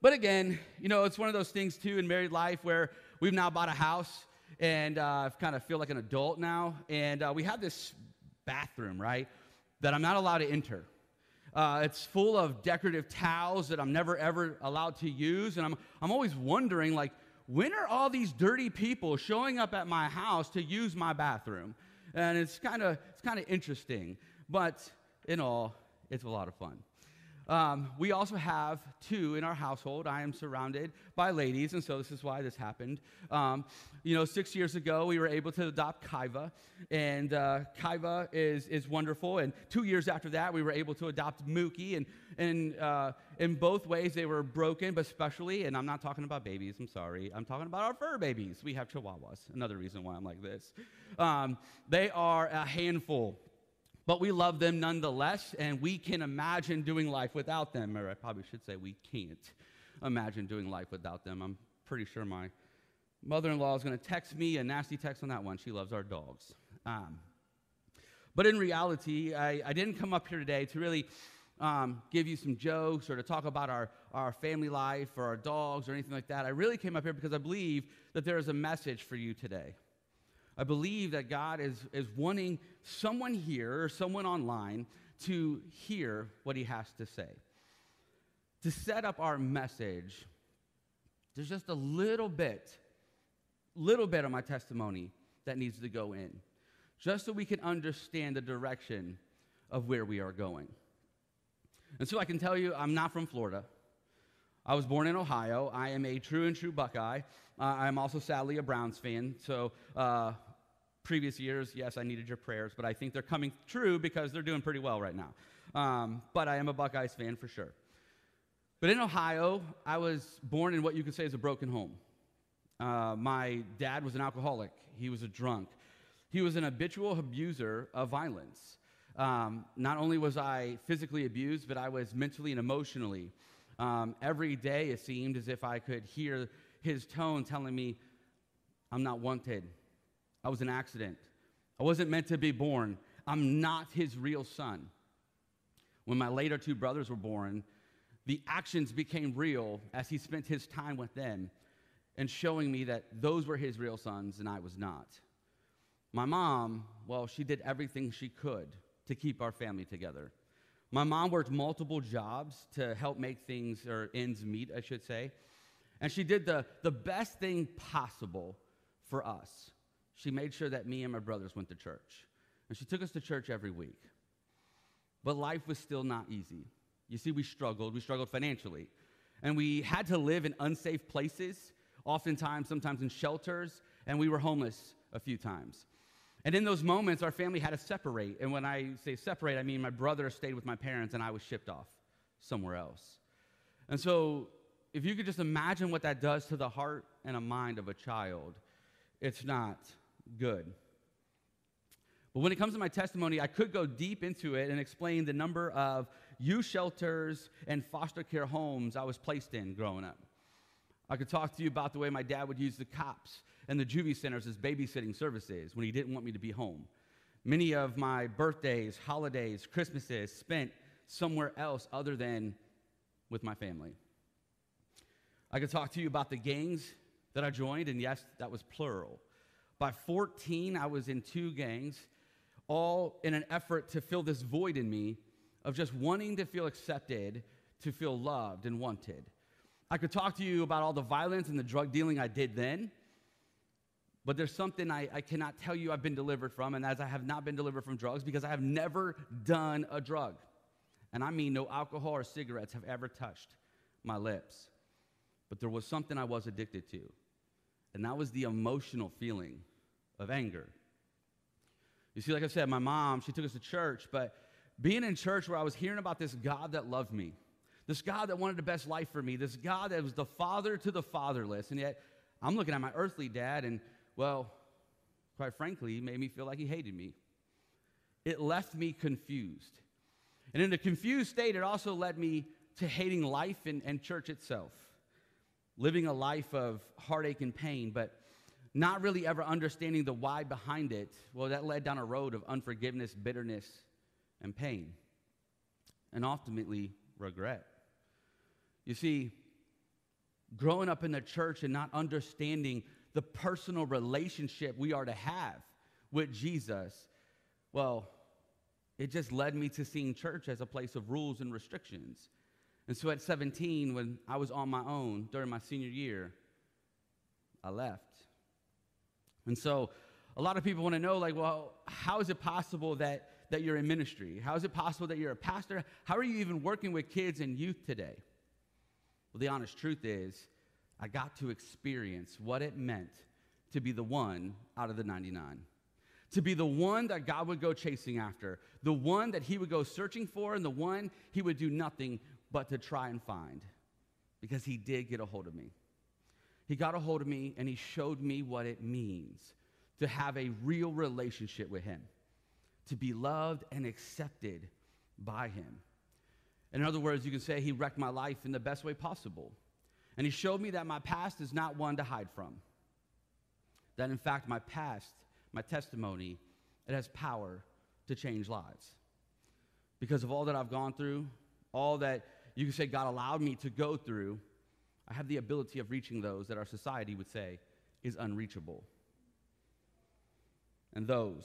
But 0.00 0.12
again, 0.12 0.60
you 0.80 0.88
know, 0.88 1.02
it's 1.04 1.18
one 1.18 1.28
of 1.28 1.34
those 1.34 1.50
things 1.50 1.76
too 1.76 1.98
in 1.98 2.06
married 2.06 2.30
life 2.30 2.60
where 2.62 2.92
we've 3.18 3.34
now 3.34 3.50
bought 3.50 3.68
a 3.68 3.72
house 3.72 4.24
and 4.60 4.96
uh, 4.96 5.02
I 5.26 5.30
kind 5.40 5.56
of 5.56 5.64
feel 5.64 5.78
like 5.78 5.90
an 5.90 5.96
adult 5.96 6.38
now. 6.38 6.76
And 6.88 7.20
uh, 7.20 7.32
we 7.34 7.42
have 7.42 7.60
this 7.60 7.94
bathroom, 8.46 9.00
right, 9.00 9.26
that 9.80 9.92
I'm 9.92 10.02
not 10.02 10.16
allowed 10.16 10.38
to 10.38 10.48
enter. 10.48 10.84
Uh, 11.54 11.80
it's 11.82 12.04
full 12.04 12.36
of 12.36 12.62
decorative 12.62 13.08
towels 13.08 13.68
that 13.68 13.80
I'm 13.80 13.92
never 13.92 14.16
ever 14.16 14.56
allowed 14.62 14.96
to 14.98 15.10
use, 15.10 15.56
and 15.56 15.66
I'm 15.66 15.76
I'm 16.02 16.10
always 16.10 16.34
wondering 16.34 16.94
like 16.94 17.12
when 17.46 17.72
are 17.72 17.86
all 17.86 18.10
these 18.10 18.32
dirty 18.32 18.68
people 18.68 19.16
showing 19.16 19.58
up 19.58 19.72
at 19.72 19.86
my 19.86 20.08
house 20.08 20.50
to 20.50 20.62
use 20.62 20.94
my 20.94 21.14
bathroom? 21.14 21.74
And 22.14 22.36
it's 22.36 22.58
kind 22.58 22.82
of 22.82 22.98
it's 23.10 23.22
kind 23.22 23.38
of 23.38 23.46
interesting, 23.48 24.16
but 24.48 24.90
in 25.26 25.40
all, 25.40 25.74
it's 26.10 26.24
a 26.24 26.28
lot 26.28 26.48
of 26.48 26.54
fun. 26.54 26.78
Um, 27.48 27.90
we 27.98 28.12
also 28.12 28.36
have 28.36 28.80
two 29.00 29.36
in 29.36 29.44
our 29.44 29.54
household. 29.54 30.06
I 30.06 30.22
am 30.22 30.32
surrounded 30.32 30.92
by 31.16 31.30
ladies, 31.30 31.72
and 31.72 31.82
so 31.82 31.96
this 31.96 32.10
is 32.10 32.22
why 32.22 32.42
this 32.42 32.56
happened. 32.56 33.00
Um, 33.30 33.64
you 34.02 34.14
know, 34.14 34.26
six 34.26 34.54
years 34.54 34.74
ago, 34.74 35.06
we 35.06 35.18
were 35.18 35.28
able 35.28 35.50
to 35.52 35.68
adopt 35.68 36.06
Kaiva, 36.06 36.52
and 36.90 37.32
uh, 37.32 37.60
Kaiva 37.80 38.28
is, 38.32 38.66
is 38.66 38.86
wonderful. 38.86 39.38
And 39.38 39.54
two 39.70 39.84
years 39.84 40.08
after 40.08 40.28
that, 40.30 40.52
we 40.52 40.62
were 40.62 40.72
able 40.72 40.94
to 40.96 41.08
adopt 41.08 41.46
Mookie, 41.48 41.96
and, 41.96 42.04
and 42.36 42.78
uh, 42.78 43.12
in 43.38 43.54
both 43.54 43.86
ways, 43.86 44.12
they 44.12 44.26
were 44.26 44.42
broken, 44.42 44.92
but 44.92 45.06
especially, 45.06 45.64
and 45.64 45.74
I'm 45.74 45.86
not 45.86 46.02
talking 46.02 46.24
about 46.24 46.44
babies, 46.44 46.74
I'm 46.78 46.86
sorry, 46.86 47.32
I'm 47.34 47.46
talking 47.46 47.66
about 47.66 47.82
our 47.82 47.94
fur 47.94 48.18
babies. 48.18 48.58
We 48.62 48.74
have 48.74 48.88
chihuahuas, 48.88 49.38
another 49.54 49.78
reason 49.78 50.04
why 50.04 50.16
I'm 50.16 50.24
like 50.24 50.42
this. 50.42 50.72
Um, 51.18 51.56
they 51.88 52.10
are 52.10 52.48
a 52.48 52.66
handful 52.66 53.38
but 54.08 54.22
we 54.22 54.32
love 54.32 54.58
them 54.58 54.80
nonetheless, 54.80 55.54
and 55.58 55.82
we 55.82 55.98
can 55.98 56.22
imagine 56.22 56.80
doing 56.80 57.08
life 57.08 57.34
without 57.34 57.74
them. 57.74 57.94
Or 57.94 58.08
I 58.10 58.14
probably 58.14 58.42
should 58.50 58.64
say 58.64 58.76
we 58.76 58.96
can't 59.12 59.52
imagine 60.02 60.46
doing 60.46 60.70
life 60.70 60.90
without 60.90 61.24
them. 61.24 61.42
I'm 61.42 61.58
pretty 61.84 62.06
sure 62.06 62.24
my 62.24 62.48
mother 63.22 63.50
in 63.50 63.58
law 63.58 63.76
is 63.76 63.82
going 63.84 63.98
to 63.98 64.02
text 64.02 64.34
me 64.34 64.56
a 64.56 64.64
nasty 64.64 64.96
text 64.96 65.22
on 65.22 65.28
that 65.28 65.44
one. 65.44 65.58
She 65.58 65.72
loves 65.72 65.92
our 65.92 66.02
dogs. 66.02 66.54
Um, 66.86 67.18
But 68.34 68.46
in 68.46 68.56
reality, 68.56 69.34
I, 69.34 69.60
I 69.66 69.72
didn't 69.74 69.94
come 69.94 70.14
up 70.14 70.26
here 70.28 70.38
today 70.38 70.64
to 70.66 70.80
really 70.80 71.04
um, 71.60 72.00
give 72.10 72.26
you 72.26 72.36
some 72.36 72.56
jokes 72.56 73.10
or 73.10 73.16
to 73.16 73.22
talk 73.22 73.44
about 73.44 73.68
our, 73.68 73.90
our 74.14 74.32
family 74.32 74.70
life 74.70 75.08
or 75.16 75.24
our 75.24 75.36
dogs 75.36 75.86
or 75.86 75.92
anything 75.92 76.12
like 76.12 76.28
that. 76.28 76.46
I 76.46 76.50
really 76.50 76.78
came 76.78 76.96
up 76.96 77.04
here 77.04 77.12
because 77.12 77.34
I 77.34 77.38
believe 77.38 77.84
that 78.14 78.24
there 78.24 78.38
is 78.38 78.48
a 78.48 78.54
message 78.54 79.02
for 79.02 79.16
you 79.16 79.34
today. 79.34 79.74
I 80.58 80.64
believe 80.64 81.12
that 81.12 81.30
God 81.30 81.60
is, 81.60 81.86
is 81.92 82.06
wanting 82.16 82.58
someone 82.82 83.32
here 83.32 83.84
or 83.84 83.88
someone 83.88 84.26
online 84.26 84.86
to 85.20 85.60
hear 85.70 86.28
what 86.42 86.56
he 86.56 86.64
has 86.64 86.86
to 86.98 87.06
say. 87.06 87.28
To 88.64 88.72
set 88.72 89.04
up 89.04 89.20
our 89.20 89.38
message, 89.38 90.26
there's 91.36 91.48
just 91.48 91.68
a 91.68 91.74
little 91.74 92.28
bit, 92.28 92.76
little 93.76 94.08
bit 94.08 94.24
of 94.24 94.32
my 94.32 94.40
testimony 94.40 95.12
that 95.44 95.56
needs 95.56 95.78
to 95.78 95.88
go 95.88 96.12
in, 96.12 96.40
just 96.98 97.24
so 97.24 97.32
we 97.32 97.44
can 97.44 97.60
understand 97.60 98.34
the 98.34 98.40
direction 98.40 99.16
of 99.70 99.86
where 99.86 100.04
we 100.04 100.18
are 100.18 100.32
going. 100.32 100.66
And 102.00 102.08
so 102.08 102.18
I 102.18 102.24
can 102.24 102.40
tell 102.40 102.56
you, 102.56 102.74
I'm 102.74 102.94
not 102.94 103.12
from 103.12 103.28
Florida. 103.28 103.62
I 104.66 104.74
was 104.74 104.86
born 104.86 105.06
in 105.06 105.14
Ohio. 105.14 105.70
I 105.72 105.90
am 105.90 106.04
a 106.04 106.18
true 106.18 106.48
and 106.48 106.56
true 106.56 106.72
Buckeye. 106.72 107.20
Uh, 107.58 107.62
I'm 107.62 107.96
also 107.96 108.18
sadly 108.18 108.58
a 108.58 108.62
Browns 108.62 108.98
fan. 108.98 109.36
So, 109.46 109.72
uh, 109.96 110.32
previous 111.08 111.40
years, 111.40 111.72
yes, 111.74 111.96
I 111.96 112.02
needed 112.02 112.28
your 112.28 112.36
prayers, 112.36 112.72
but 112.76 112.84
I 112.84 112.92
think 112.92 113.14
they're 113.14 113.22
coming 113.22 113.50
true 113.66 113.98
because 113.98 114.30
they're 114.30 114.42
doing 114.42 114.60
pretty 114.60 114.78
well 114.78 115.00
right 115.00 115.14
now. 115.16 115.32
Um, 115.74 116.20
but 116.34 116.48
I 116.48 116.56
am 116.56 116.68
a 116.68 116.74
Buckeyes 116.74 117.14
fan 117.14 117.34
for 117.34 117.48
sure. 117.48 117.72
But 118.82 118.90
in 118.90 119.00
Ohio, 119.00 119.62
I 119.86 119.96
was 119.96 120.38
born 120.42 120.74
in 120.74 120.82
what 120.82 120.94
you 120.94 121.02
could 121.02 121.14
say 121.14 121.24
is 121.24 121.32
a 121.32 121.38
broken 121.38 121.70
home. 121.70 121.92
Uh, 122.78 123.16
my 123.16 123.60
dad 123.78 124.04
was 124.04 124.14
an 124.16 124.20
alcoholic, 124.20 124.70
he 124.98 125.08
was 125.08 125.22
a 125.22 125.28
drunk, 125.28 125.68
he 126.30 126.42
was 126.42 126.56
an 126.56 126.64
habitual 126.64 127.18
abuser 127.18 127.88
of 127.94 128.10
violence. 128.10 128.76
Um, 129.16 129.64
not 129.76 129.96
only 129.96 130.18
was 130.18 130.36
I 130.36 130.76
physically 130.86 131.24
abused, 131.24 131.68
but 131.68 131.78
I 131.78 131.88
was 131.88 132.14
mentally 132.14 132.52
and 132.52 132.60
emotionally. 132.60 133.32
Um, 133.78 134.14
every 134.20 134.56
day 134.56 134.90
it 134.90 135.00
seemed 135.00 135.38
as 135.38 135.48
if 135.48 135.64
I 135.64 135.78
could 135.78 136.04
hear 136.04 136.50
his 136.82 137.06
tone 137.06 137.44
telling 137.44 137.74
me, 137.74 137.96
I'm 138.92 139.02
not 139.02 139.20
wanted. 139.20 139.64
I 140.44 140.48
was 140.48 140.60
an 140.60 140.68
accident. 140.68 141.18
I 141.78 141.82
wasn't 141.82 142.10
meant 142.10 142.28
to 142.28 142.38
be 142.38 142.50
born. 142.50 142.98
I'm 143.26 143.60
not 143.60 143.88
his 143.92 144.16
real 144.16 144.44
son. 144.44 144.88
When 146.04 146.18
my 146.18 146.28
later 146.28 146.58
two 146.58 146.74
brothers 146.74 147.10
were 147.10 147.16
born, 147.16 147.64
the 148.26 148.40
actions 148.46 148.92
became 148.92 149.32
real 149.34 149.80
as 149.92 150.08
he 150.08 150.18
spent 150.18 150.46
his 150.46 150.66
time 150.66 150.96
with 150.96 151.14
them 151.14 151.50
and 152.16 152.28
showing 152.28 152.72
me 152.72 152.84
that 152.84 153.04
those 153.20 153.46
were 153.46 153.56
his 153.56 153.78
real 153.78 153.96
sons 153.96 154.38
and 154.38 154.48
I 154.48 154.58
was 154.58 154.76
not. 154.76 155.08
My 156.12 156.24
mom, 156.24 156.84
well, 157.06 157.26
she 157.26 157.44
did 157.44 157.60
everything 157.64 158.10
she 158.10 158.28
could 158.28 158.68
to 159.06 159.14
keep 159.14 159.42
our 159.42 159.52
family 159.52 159.84
together. 159.84 160.32
My 160.90 161.04
mom 161.04 161.30
worked 161.30 161.50
multiple 161.50 162.00
jobs 162.00 162.66
to 162.74 162.94
help 162.94 163.18
make 163.18 163.46
things, 163.46 163.86
or 163.86 164.10
ends 164.14 164.42
meet, 164.42 164.70
I 164.74 164.80
should 164.80 165.04
say. 165.04 165.32
And 166.00 166.10
she 166.10 166.24
did 166.24 166.46
the, 166.46 166.64
the 166.82 166.90
best 166.90 167.38
thing 167.38 167.68
possible 167.76 168.56
for 169.10 169.26
us. 169.26 169.70
She 170.18 170.32
made 170.32 170.52
sure 170.52 170.68
that 170.68 170.84
me 170.84 171.04
and 171.04 171.12
my 171.12 171.20
brothers 171.20 171.54
went 171.54 171.68
to 171.68 171.76
church. 171.76 172.26
And 172.68 172.76
she 172.76 172.84
took 172.84 173.02
us 173.02 173.12
to 173.12 173.20
church 173.20 173.50
every 173.50 173.70
week. 173.70 174.02
But 175.22 175.36
life 175.36 175.68
was 175.68 175.78
still 175.78 176.02
not 176.02 176.26
easy. 176.28 176.66
You 177.08 177.18
see, 177.18 177.30
we 177.30 177.44
struggled. 177.44 177.94
We 177.94 178.00
struggled 178.00 178.28
financially. 178.28 178.88
And 179.44 179.56
we 179.56 179.80
had 179.82 180.08
to 180.08 180.18
live 180.18 180.44
in 180.44 180.56
unsafe 180.58 181.06
places, 181.08 181.72
oftentimes, 182.04 182.68
sometimes 182.68 183.00
in 183.00 183.08
shelters, 183.08 183.80
and 184.08 184.18
we 184.18 184.28
were 184.28 184.40
homeless 184.40 184.94
a 185.12 185.20
few 185.20 185.36
times. 185.36 185.86
And 186.44 186.52
in 186.52 186.64
those 186.64 186.82
moments, 186.82 187.22
our 187.22 187.30
family 187.30 187.60
had 187.60 187.70
to 187.70 187.78
separate. 187.78 188.40
And 188.40 188.50
when 188.50 188.64
I 188.64 188.94
say 189.04 189.14
separate, 189.14 189.56
I 189.56 189.62
mean 189.62 189.80
my 189.80 189.90
brother 189.90 190.30
stayed 190.30 190.54
with 190.54 190.66
my 190.66 190.76
parents 190.76 191.14
and 191.14 191.22
I 191.22 191.30
was 191.30 191.42
shipped 191.42 191.68
off 191.68 191.86
somewhere 192.40 192.74
else. 192.74 193.02
And 193.88 194.00
so, 194.00 194.48
if 194.92 195.04
you 195.04 195.14
could 195.14 195.26
just 195.26 195.38
imagine 195.38 195.90
what 195.90 196.02
that 196.02 196.20
does 196.20 196.46
to 196.46 196.56
the 196.56 196.68
heart 196.68 197.04
and 197.24 197.36
a 197.36 197.40
mind 197.40 197.78
of 197.78 197.88
a 197.88 197.94
child, 197.94 198.54
it's 199.20 199.44
not 199.44 199.78
good. 200.38 200.72
But 202.34 202.40
when 202.40 202.52
it 202.52 202.56
comes 202.56 202.74
to 202.74 202.78
my 202.78 202.88
testimony, 202.88 203.40
I 203.40 203.46
could 203.46 203.72
go 203.72 203.86
deep 203.86 204.22
into 204.22 204.54
it 204.54 204.70
and 204.70 204.78
explain 204.78 205.24
the 205.24 205.32
number 205.32 205.70
of 205.70 206.08
youth 206.38 206.66
shelters 206.66 207.50
and 207.66 207.84
foster 207.84 208.22
care 208.22 208.46
homes 208.46 208.96
I 208.96 209.02
was 209.02 209.18
placed 209.18 209.54
in 209.54 209.74
growing 209.74 210.04
up. 210.04 210.18
I 211.10 211.16
could 211.16 211.28
talk 211.28 211.56
to 211.56 211.62
you 211.62 211.68
about 211.68 211.92
the 211.92 211.98
way 211.98 212.10
my 212.10 212.22
dad 212.22 212.46
would 212.48 212.58
use 212.58 212.76
the 212.76 212.84
cops 212.84 213.42
and 213.66 213.80
the 213.80 213.84
juvie 213.84 214.16
centers 214.16 214.46
as 214.46 214.56
babysitting 214.56 215.16
services 215.16 215.74
when 215.74 215.84
he 215.86 215.92
didn't 215.92 216.12
want 216.12 216.24
me 216.24 216.32
to 216.32 216.38
be 216.38 216.50
home. 216.50 216.84
Many 217.44 217.74
of 217.74 217.96
my 217.96 218.26
birthdays, 218.26 218.98
holidays, 219.06 219.66
Christmases 219.66 220.30
spent 220.32 220.70
somewhere 221.06 221.52
else 221.56 221.88
other 221.92 222.14
than 222.14 222.54
with 223.30 223.42
my 223.42 223.54
family. 223.54 223.92
I 225.50 225.60
could 225.60 225.70
talk 225.70 225.92
to 225.92 226.00
you 226.00 226.06
about 226.06 226.28
the 226.28 226.36
gangs 226.36 226.92
that 227.32 227.42
I 227.42 227.50
joined, 227.50 227.88
and 227.88 228.00
yes, 228.00 228.24
that 228.38 228.50
was 228.50 228.62
plural. 228.62 229.18
By 229.78 229.92
14, 229.92 230.76
I 230.76 230.86
was 230.86 231.08
in 231.08 231.22
two 231.22 231.52
gangs, 231.52 231.98
all 232.66 233.20
in 233.22 233.34
an 233.34 233.44
effort 233.50 233.88
to 233.90 234.00
fill 234.00 234.22
this 234.22 234.42
void 234.42 234.76
in 234.76 234.90
me 234.90 235.18
of 235.64 235.74
just 235.74 235.94
wanting 235.94 236.36
to 236.36 236.44
feel 236.44 236.66
accepted, 236.66 237.42
to 237.82 237.92
feel 237.92 238.18
loved 238.18 238.66
and 238.66 238.80
wanted. 238.80 239.24
I 239.90 239.98
could 239.98 240.10
talk 240.10 240.36
to 240.38 240.44
you 240.44 240.62
about 240.62 240.82
all 240.82 240.92
the 240.92 241.00
violence 241.00 241.48
and 241.48 241.58
the 241.58 241.62
drug 241.62 241.92
dealing 241.92 242.18
I 242.18 242.26
did 242.26 242.56
then, 242.56 242.90
but 244.24 244.36
there's 244.36 244.54
something 244.54 244.90
I, 244.90 245.08
I 245.12 245.20
cannot 245.22 245.54
tell 245.58 245.74
you 245.74 245.90
I've 245.90 246.02
been 246.02 246.14
delivered 246.14 246.52
from, 246.52 246.74
and 246.74 246.84
as 246.84 247.00
I 247.00 247.06
have 247.06 247.24
not 247.24 247.44
been 247.44 247.56
delivered 247.56 247.84
from 247.84 247.96
drugs 247.96 248.22
because 248.22 248.44
I 248.44 248.48
have 248.48 248.60
never 248.60 249.16
done 249.44 249.86
a 249.90 250.00
drug. 250.00 250.34
And 251.12 251.24
I 251.24 251.30
mean, 251.30 251.54
no 251.54 251.66
alcohol 251.70 252.12
or 252.12 252.24
cigarettes 252.24 252.74
have 252.74 252.84
ever 252.84 253.08
touched 253.08 253.54
my 254.04 254.16
lips. 254.16 254.68
But 255.48 255.60
there 255.60 255.70
was 255.70 255.86
something 255.86 256.18
I 256.18 256.24
was 256.24 256.46
addicted 256.46 256.90
to, 256.90 257.00
and 257.94 258.04
that 258.04 258.16
was 258.16 258.30
the 258.30 258.42
emotional 258.44 259.10
feeling 259.18 259.60
of 260.18 260.30
anger. 260.30 260.68
You 262.14 262.22
see, 262.22 262.32
like 262.32 262.42
I 262.42 262.48
said, 262.48 262.68
my 262.68 262.78
mom, 262.78 263.20
she 263.20 263.32
took 263.32 263.44
us 263.44 263.52
to 263.52 263.60
church, 263.60 264.08
but 264.10 264.34
being 264.80 265.04
in 265.04 265.14
church 265.14 265.48
where 265.48 265.58
I 265.58 265.62
was 265.62 265.74
hearing 265.74 265.98
about 265.98 266.18
this 266.18 266.34
God 266.34 266.72
that 266.72 266.88
loved 266.88 267.12
me, 267.12 267.34
this 267.86 268.02
God 268.02 268.28
that 268.28 268.38
wanted 268.38 268.56
the 268.56 268.62
best 268.62 268.86
life 268.86 269.08
for 269.12 269.22
me, 269.22 269.36
this 269.36 269.56
God 269.56 269.90
that 269.90 270.02
was 270.02 270.14
the 270.14 270.24
father 270.24 270.76
to 270.78 270.90
the 270.90 271.02
fatherless, 271.02 271.70
and 271.70 271.80
yet 271.80 272.00
I'm 272.42 272.56
looking 272.56 272.74
at 272.74 272.80
my 272.80 272.90
earthly 272.94 273.28
dad, 273.28 273.64
and 273.64 273.80
well, 274.16 274.52
quite 275.36 275.54
frankly, 275.54 275.94
he 275.94 276.00
made 276.00 276.18
me 276.18 276.28
feel 276.28 276.44
like 276.44 276.58
he 276.58 276.66
hated 276.66 276.94
me. 276.94 277.14
It 278.24 278.40
left 278.40 278.74
me 278.74 278.92
confused. 278.92 279.80
And 280.52 280.62
in 280.62 280.72
a 280.72 280.78
confused 280.78 281.30
state, 281.30 281.56
it 281.56 281.62
also 281.62 281.94
led 281.94 282.18
me 282.18 282.46
to 282.76 282.86
hating 282.86 283.22
life 283.22 283.66
and, 283.66 283.82
and 283.84 284.02
church 284.02 284.28
itself, 284.28 284.72
living 285.78 286.06
a 286.06 286.12
life 286.12 286.52
of 286.52 286.82
heartache 286.98 287.40
and 287.40 287.54
pain, 287.54 287.90
but 287.90 288.12
not 288.74 289.00
really 289.00 289.26
ever 289.26 289.42
understanding 289.42 290.04
the 290.04 290.12
why 290.12 290.44
behind 290.44 290.92
it. 290.92 291.14
Well, 291.32 291.48
that 291.48 291.64
led 291.64 291.84
down 291.84 291.98
a 291.98 292.04
road 292.04 292.34
of 292.34 292.44
unforgiveness, 292.46 293.14
bitterness, 293.14 293.66
and 294.42 294.54
pain, 294.54 294.92
and 296.12 296.24
ultimately 296.24 296.92
regret. 297.18 297.66
You 298.84 298.94
see, 298.94 299.32
growing 300.56 300.88
up 300.88 301.04
in 301.04 301.12
the 301.12 301.20
church 301.20 301.62
and 301.62 301.72
not 301.72 301.90
understanding 301.92 302.82
the 303.14 303.22
personal 303.22 303.86
relationship 303.86 304.76
we 304.76 304.92
are 304.92 305.04
to 305.04 305.12
have 305.12 305.56
with 306.10 306.32
Jesus, 306.32 306.94
well, 307.72 308.10
it 308.98 309.10
just 309.10 309.30
led 309.30 309.54
me 309.54 309.68
to 309.70 309.84
seeing 309.84 310.14
church 310.14 310.48
as 310.48 310.60
a 310.60 310.66
place 310.66 310.96
of 310.96 311.10
rules 311.10 311.40
and 311.40 311.52
restrictions. 311.52 312.18
And 312.88 312.96
so 312.96 313.10
at 313.10 313.20
17, 313.20 313.94
when 313.94 314.18
I 314.26 314.38
was 314.38 314.50
on 314.50 314.70
my 314.70 314.80
own 314.80 315.28
during 315.30 315.50
my 315.50 315.58
senior 315.58 315.88
year, 315.88 316.32
I 317.62 317.68
left. 317.68 318.22
And 319.46 319.56
so 319.56 319.90
a 320.36 320.42
lot 320.42 320.56
of 320.56 320.64
people 320.64 320.82
want 320.82 320.94
to 320.94 320.98
know, 320.98 321.18
like, 321.18 321.36
well, 321.36 321.74
how 321.86 322.20
is 322.20 322.30
it 322.30 322.40
possible 322.40 322.96
that, 322.96 323.28
that 323.50 323.62
you're 323.62 323.76
in 323.76 323.86
ministry? 323.86 324.40
How 324.42 324.54
is 324.54 324.64
it 324.64 324.72
possible 324.72 325.06
that 325.08 325.18
you're 325.18 325.32
a 325.32 325.36
pastor? 325.36 325.84
How 326.04 326.16
are 326.16 326.22
you 326.22 326.38
even 326.38 326.62
working 326.62 326.92
with 326.92 327.10
kids 327.10 327.40
and 327.40 327.58
youth 327.58 327.84
today? 327.84 328.16
Well, 329.32 329.40
the 329.40 329.48
honest 329.48 329.76
truth 329.76 330.04
is, 330.04 330.48
I 330.98 331.08
got 331.08 331.36
to 331.36 331.50
experience 331.50 332.38
what 332.42 332.62
it 332.62 332.76
meant 332.76 333.10
to 333.72 333.80
be 333.80 333.92
the 333.92 334.02
one 334.02 334.54
out 334.78 334.88
of 334.88 334.96
the 334.96 335.04
99. 335.04 335.60
To 336.32 336.42
be 336.42 336.54
the 336.54 336.66
one 336.66 337.06
that 337.08 337.26
God 337.26 337.48
would 337.48 337.60
go 337.60 337.72
chasing 337.72 338.18
after, 338.18 338.58
the 338.82 338.92
one 338.92 339.30
that 339.32 339.42
He 339.42 339.58
would 339.58 339.70
go 339.70 339.82
searching 339.82 340.26
for, 340.26 340.54
and 340.54 340.64
the 340.64 340.70
one 340.70 341.10
He 341.32 341.42
would 341.42 341.58
do 341.58 341.70
nothing 341.70 342.20
but 342.50 342.68
to 342.70 342.78
try 342.78 343.08
and 343.08 343.22
find. 343.22 343.62
Because 344.40 344.64
He 344.64 344.76
did 344.76 345.08
get 345.08 345.20
a 345.20 345.26
hold 345.26 345.46
of 345.46 345.54
me. 345.54 345.72
He 346.66 346.76
got 346.76 346.94
a 346.94 347.00
hold 347.00 347.20
of 347.20 347.26
me 347.26 347.54
and 347.56 347.68
He 347.68 347.76
showed 347.76 348.20
me 348.20 348.42
what 348.42 348.66
it 348.66 348.82
means 348.82 349.40
to 350.00 350.06
have 350.06 350.36
a 350.36 350.50
real 350.62 350.92
relationship 350.92 351.70
with 351.70 351.84
Him, 351.84 352.02
to 352.88 352.96
be 352.96 353.12
loved 353.12 353.64
and 353.72 353.84
accepted 353.84 354.68
by 355.18 355.48
Him. 355.48 355.78
In 356.72 356.84
other 356.84 357.00
words, 357.00 357.24
you 357.24 357.30
can 357.30 357.40
say 357.40 357.60
he 357.60 357.72
wrecked 357.72 357.98
my 357.98 358.08
life 358.08 358.36
in 358.44 358.52
the 358.52 358.60
best 358.60 358.84
way 358.84 358.94
possible. 358.94 359.52
And 360.16 360.26
he 360.26 360.30
showed 360.30 360.60
me 360.60 360.70
that 360.70 360.86
my 360.86 360.98
past 360.98 361.40
is 361.40 361.54
not 361.54 361.76
one 361.76 361.96
to 361.96 362.02
hide 362.02 362.28
from. 362.34 362.56
That 363.96 364.10
in 364.10 364.18
fact, 364.18 364.48
my 364.48 364.58
past, 364.58 365.06
my 365.52 365.62
testimony, 365.62 366.38
it 366.86 366.94
has 366.94 367.08
power 367.08 367.64
to 368.08 368.14
change 368.14 368.48
lives. 368.48 368.94
Because 370.00 370.24
of 370.24 370.30
all 370.30 370.44
that 370.44 370.54
I've 370.54 370.70
gone 370.70 370.92
through, 370.92 371.26
all 371.72 371.98
that 371.98 372.24
you 372.58 372.66
can 372.66 372.72
say 372.72 372.86
God 372.86 373.06
allowed 373.06 373.40
me 373.40 373.54
to 373.56 373.70
go 373.70 373.96
through, 373.96 374.40
I 375.06 375.14
have 375.14 375.28
the 375.28 375.36
ability 375.36 375.78
of 375.78 375.92
reaching 375.92 376.20
those 376.20 376.48
that 376.48 376.58
our 376.58 376.66
society 376.66 377.14
would 377.14 377.30
say 377.30 377.60
is 378.02 378.16
unreachable. 378.18 378.82
And 380.94 381.06
those, 381.06 381.44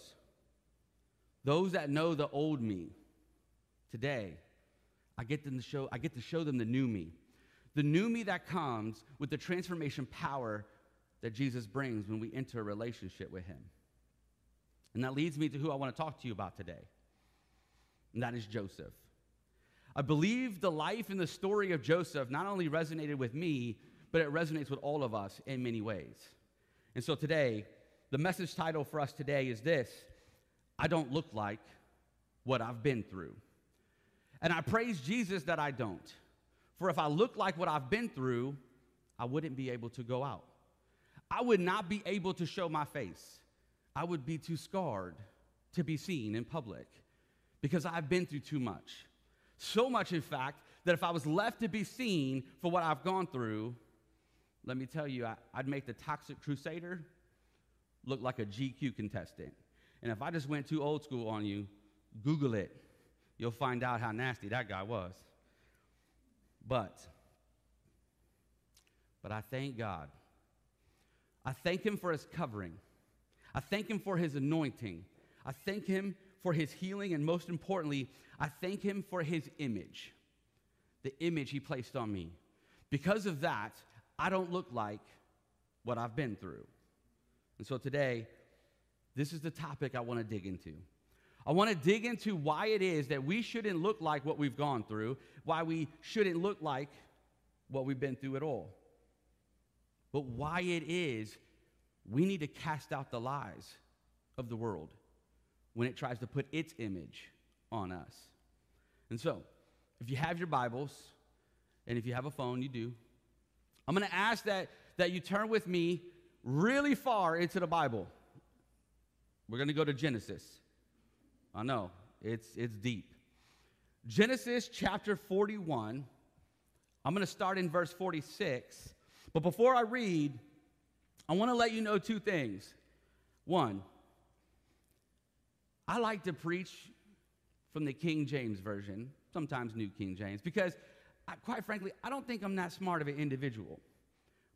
those 1.44 1.74
that 1.74 1.92
know 1.92 2.16
the 2.16 2.28
old 2.30 2.62
me 2.62 2.90
today, 3.92 4.34
I 5.16 5.24
get 5.24 5.44
them 5.44 5.56
to 5.58 5.62
show, 5.62 5.88
I 5.92 6.00
get 6.00 6.16
to 6.16 6.22
show 6.22 6.44
them 6.44 6.58
the 6.58 6.66
new 6.66 6.88
me. 6.88 7.12
The 7.76 7.84
new 7.84 8.10
me 8.10 8.24
that 8.24 8.48
comes 8.48 9.04
with 9.20 9.30
the 9.30 9.38
transformation 9.38 10.08
power 10.08 10.66
that 11.22 11.34
Jesus 11.34 11.68
brings 11.68 12.08
when 12.08 12.20
we 12.20 12.32
enter 12.34 12.60
a 12.60 12.64
relationship 12.64 13.32
with 13.32 13.46
him. 13.46 13.60
And 14.96 15.04
that 15.04 15.14
leads 15.14 15.38
me 15.38 15.48
to 15.50 15.60
who 15.60 15.72
I 15.72 15.76
want 15.76 15.96
to 15.96 16.02
talk 16.02 16.20
to 16.22 16.28
you 16.28 16.34
about 16.34 16.58
today. 16.58 16.88
And 18.16 18.24
that 18.24 18.34
is 18.34 18.48
Joseph. 18.48 18.94
I 19.96 20.02
believe 20.02 20.60
the 20.60 20.72
life 20.72 21.10
and 21.10 21.20
the 21.20 21.28
story 21.28 21.72
of 21.72 21.82
Joseph 21.82 22.30
not 22.30 22.48
only 22.48 22.68
resonated 22.68 23.16
with 23.16 23.34
me, 23.34 23.78
but 24.12 24.22
it 24.22 24.32
resonates 24.32 24.70
with 24.70 24.80
all 24.82 25.04
of 25.04 25.14
us 25.14 25.40
in 25.46 25.64
many 25.64 25.82
ways. 25.82 26.30
And 26.96 27.04
so 27.04 27.16
today, 27.16 27.66
the 28.12 28.18
message 28.18 28.56
title 28.56 28.84
for 28.84 29.00
us 29.00 29.14
today 29.14 29.48
is 29.48 29.62
this 29.62 29.90
I 30.80 30.88
don't 30.88 31.12
look 31.12 31.28
like 31.34 31.60
what 32.44 32.62
I've 32.62 32.84
been 32.84 33.04
through. 33.04 33.36
And 34.42 34.52
I 34.52 34.62
praise 34.62 35.00
Jesus 35.00 35.44
that 35.44 35.60
I 35.60 35.72
don't. 35.72 36.14
For 36.78 36.90
if 36.90 37.00
I 37.00 37.08
look 37.08 37.38
like 37.38 37.58
what 37.58 37.70
I've 37.70 37.90
been 37.90 38.10
through, 38.10 38.58
I 39.18 39.26
wouldn't 39.26 39.56
be 39.56 39.70
able 39.70 39.90
to 39.92 40.04
go 40.04 40.24
out. 40.24 40.44
I 41.32 41.42
would 41.42 41.60
not 41.60 41.88
be 41.88 42.04
able 42.06 42.34
to 42.36 42.46
show 42.46 42.68
my 42.68 42.86
face. 42.86 43.40
I 43.96 44.04
would 44.04 44.26
be 44.26 44.38
too 44.38 44.58
scarred 44.58 45.16
to 45.74 45.84
be 45.84 45.98
seen 45.98 46.36
in 46.36 46.44
public 46.44 46.88
because 47.62 47.86
I've 47.86 48.10
been 48.10 48.26
through 48.26 48.42
too 48.42 48.60
much. 48.60 49.06
So 49.64 49.90
much, 49.90 50.12
in 50.12 50.22
fact, 50.22 50.60
that 50.84 50.92
if 50.92 51.04
I 51.04 51.12
was 51.12 51.26
left 51.26 51.62
to 51.62 51.70
be 51.70 51.86
seen 51.86 52.44
for 52.62 52.70
what 52.70 52.84
I've 52.84 53.02
gone 53.02 53.28
through, 53.28 53.74
let 54.66 54.76
me 54.76 54.86
tell 54.86 55.08
you, 55.08 55.26
I, 55.26 55.36
would 55.56 55.70
make 55.70 55.86
the 55.86 55.94
toxic 55.94 56.42
crusader 56.42 57.06
look 58.06 58.22
like 58.22 58.40
a 58.40 58.46
GQ 58.46 58.94
contestant. 58.98 59.54
And 60.02 60.12
if 60.12 60.22
I 60.22 60.32
just 60.32 60.50
went 60.50 60.68
too 60.68 60.84
old 60.84 61.02
school 61.02 61.30
on 61.30 61.46
you, 61.46 61.66
Google 62.24 62.56
it. 62.56 62.76
You'll 63.38 63.52
find 63.52 63.84
out 63.84 64.02
how 64.02 64.12
nasty 64.12 64.50
that 64.50 64.68
guy 64.68 64.84
was. 64.84 65.14
But, 66.68 67.00
but 69.22 69.32
I 69.32 69.40
thank 69.40 69.78
God. 69.78 70.10
I 71.46 71.54
thank 71.54 71.86
Him 71.86 71.96
for 71.96 72.12
His 72.12 72.28
covering. 72.34 72.74
I 73.56 73.62
thank 73.62 73.90
Him 73.90 74.00
for 74.00 74.18
His 74.18 74.36
anointing. 74.36 75.06
I 75.46 75.54
thank 75.54 75.88
Him 75.88 76.16
for 76.44 76.54
His 76.54 76.72
healing. 76.72 77.14
And 77.14 77.26
most 77.26 77.50
importantly, 77.50 78.10
I 78.40 78.50
thank 78.62 78.84
Him 78.84 79.04
for 79.10 79.24
His 79.24 79.50
image, 79.58 80.14
the 81.02 81.14
image 81.20 81.50
He 81.50 81.60
placed 81.60 81.96
on 81.96 82.12
me. 82.12 82.34
Because 82.90 83.26
of 83.26 83.42
that, 83.42 83.72
I 84.20 84.30
don't 84.30 84.52
look 84.52 84.68
like 84.72 85.02
what 85.84 85.98
I've 85.98 86.16
been 86.16 86.36
through. 86.36 86.66
And 87.58 87.66
so 87.66 87.78
today, 87.78 88.28
this 89.16 89.34
is 89.34 89.42
the 89.42 89.52
topic 89.52 89.96
I 89.96 90.02
want 90.02 90.20
to 90.20 90.24
dig 90.24 90.46
into. 90.46 90.74
I 91.46 91.52
want 91.52 91.70
to 91.70 91.76
dig 91.76 92.06
into 92.06 92.36
why 92.36 92.68
it 92.68 92.82
is 92.82 93.08
that 93.08 93.24
we 93.24 93.42
shouldn't 93.42 93.82
look 93.82 94.00
like 94.00 94.26
what 94.26 94.38
we've 94.38 94.56
gone 94.56 94.84
through, 94.84 95.18
why 95.44 95.64
we 95.64 95.88
shouldn't 96.02 96.42
look 96.42 96.58
like 96.62 96.90
what 97.70 97.86
we've 97.86 98.00
been 98.00 98.16
through 98.16 98.38
at 98.38 98.44
all. 98.44 98.74
But 100.12 100.26
why 100.26 100.62
it 100.62 100.84
is 100.88 101.38
we 102.10 102.26
need 102.26 102.42
to 102.42 102.48
cast 102.48 102.92
out 102.92 103.12
the 103.12 103.20
lies 103.20 103.78
of 104.38 104.50
the 104.50 104.56
world 104.56 104.90
when 105.74 105.88
it 105.88 105.96
tries 105.96 106.20
to 106.20 106.28
put 106.28 106.48
its 106.52 106.74
image 106.78 107.30
on 107.72 107.92
us. 107.92 108.14
And 109.10 109.20
so, 109.20 109.42
if 110.00 110.10
you 110.10 110.18
have 110.18 110.38
your 110.38 110.48
Bibles, 110.48 110.92
and 111.88 111.98
if 111.98 112.06
you 112.06 112.14
have 112.14 112.26
a 112.26 112.32
phone, 112.32 112.62
you 112.62 112.70
do, 112.70 112.94
I'm 113.88 113.96
going 113.96 114.08
to 114.08 114.16
ask 114.16 114.46
that, 114.46 114.70
that 114.98 115.12
you 115.12 115.20
turn 115.20 115.50
with 115.50 115.68
me 115.68 116.02
really 116.44 116.96
far 116.96 117.36
into 117.36 117.60
the 117.60 117.68
Bible. 117.68 118.08
We're 119.50 119.58
going 119.58 119.68
to 119.68 119.74
go 119.74 119.84
to 119.84 119.94
Genesis. 119.94 120.44
I 121.54 121.64
know, 121.64 121.92
it's, 122.22 122.48
it's 122.56 122.76
deep. 122.76 123.14
Genesis 124.08 124.68
chapter 124.68 125.16
41. 125.16 126.06
I'm 127.06 127.14
going 127.14 127.26
to 127.26 127.32
start 127.32 127.58
in 127.58 127.70
verse 127.70 127.92
46. 127.92 128.94
But 129.34 129.44
before 129.44 129.76
I 129.76 129.82
read, 129.82 130.38
I 131.28 131.34
want 131.34 131.50
to 131.50 131.56
let 131.56 131.72
you 131.72 131.82
know 131.82 131.98
two 131.98 132.20
things. 132.20 132.74
One, 133.46 133.82
I 135.88 136.00
like 136.00 136.24
to 136.24 136.34
preach 136.34 136.90
from 137.72 137.86
the 137.86 137.94
King 137.94 138.26
James 138.26 138.60
Version, 138.60 139.10
sometimes 139.32 139.76
New 139.76 139.90
King 139.90 140.16
James, 140.16 140.42
because 140.42 140.78
I, 141.28 141.36
quite 141.36 141.66
frankly, 141.66 141.92
I 142.04 142.10
don't 142.10 142.26
think 142.26 142.44
I'm 142.44 142.56
that 142.56 142.72
smart 142.72 143.02
of 143.02 143.08
an 143.08 143.18
individual. 143.18 143.80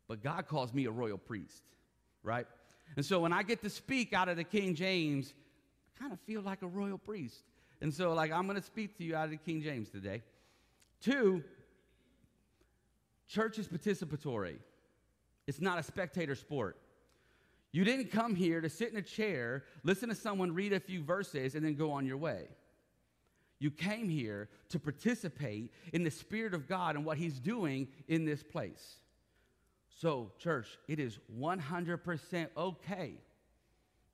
But 0.06 0.22
God 0.22 0.46
calls 0.46 0.72
me 0.72 0.86
a 0.86 0.90
royal 0.90 1.18
priest, 1.18 1.62
right? 2.22 2.46
And 2.96 3.04
so 3.04 3.20
when 3.20 3.32
I 3.32 3.42
get 3.42 3.60
to 3.62 3.70
speak 3.70 4.12
out 4.12 4.28
of 4.28 4.36
the 4.36 4.44
King 4.44 4.74
James, 4.74 5.34
I 5.94 6.00
kind 6.00 6.12
of 6.12 6.20
feel 6.20 6.40
like 6.40 6.62
a 6.62 6.66
royal 6.66 6.98
priest. 6.98 7.42
And 7.80 7.92
so, 7.92 8.12
like, 8.14 8.32
I'm 8.32 8.46
going 8.46 8.58
to 8.58 8.64
speak 8.64 8.96
to 8.98 9.04
you 9.04 9.14
out 9.14 9.26
of 9.26 9.30
the 9.30 9.36
King 9.36 9.62
James 9.62 9.88
today. 9.90 10.22
Two, 11.00 11.44
church 13.28 13.58
is 13.58 13.68
participatory, 13.68 14.56
it's 15.46 15.60
not 15.60 15.78
a 15.78 15.82
spectator 15.82 16.34
sport. 16.34 16.76
You 17.72 17.84
didn't 17.84 18.10
come 18.10 18.34
here 18.34 18.60
to 18.60 18.68
sit 18.68 18.92
in 18.92 18.98
a 18.98 19.02
chair, 19.02 19.64
listen 19.82 20.08
to 20.08 20.14
someone 20.14 20.54
read 20.54 20.72
a 20.72 20.80
few 20.80 21.02
verses, 21.02 21.54
and 21.54 21.64
then 21.64 21.74
go 21.74 21.90
on 21.90 22.06
your 22.06 22.16
way. 22.16 22.48
You 23.58 23.70
came 23.70 24.08
here 24.08 24.48
to 24.70 24.78
participate 24.78 25.72
in 25.92 26.04
the 26.04 26.10
Spirit 26.10 26.54
of 26.54 26.68
God 26.68 26.96
and 26.96 27.04
what 27.04 27.18
He's 27.18 27.38
doing 27.38 27.88
in 28.06 28.24
this 28.24 28.42
place. 28.42 28.96
So, 29.88 30.30
church, 30.38 30.78
it 30.86 31.00
is 31.00 31.18
100% 31.38 32.48
okay 32.56 33.14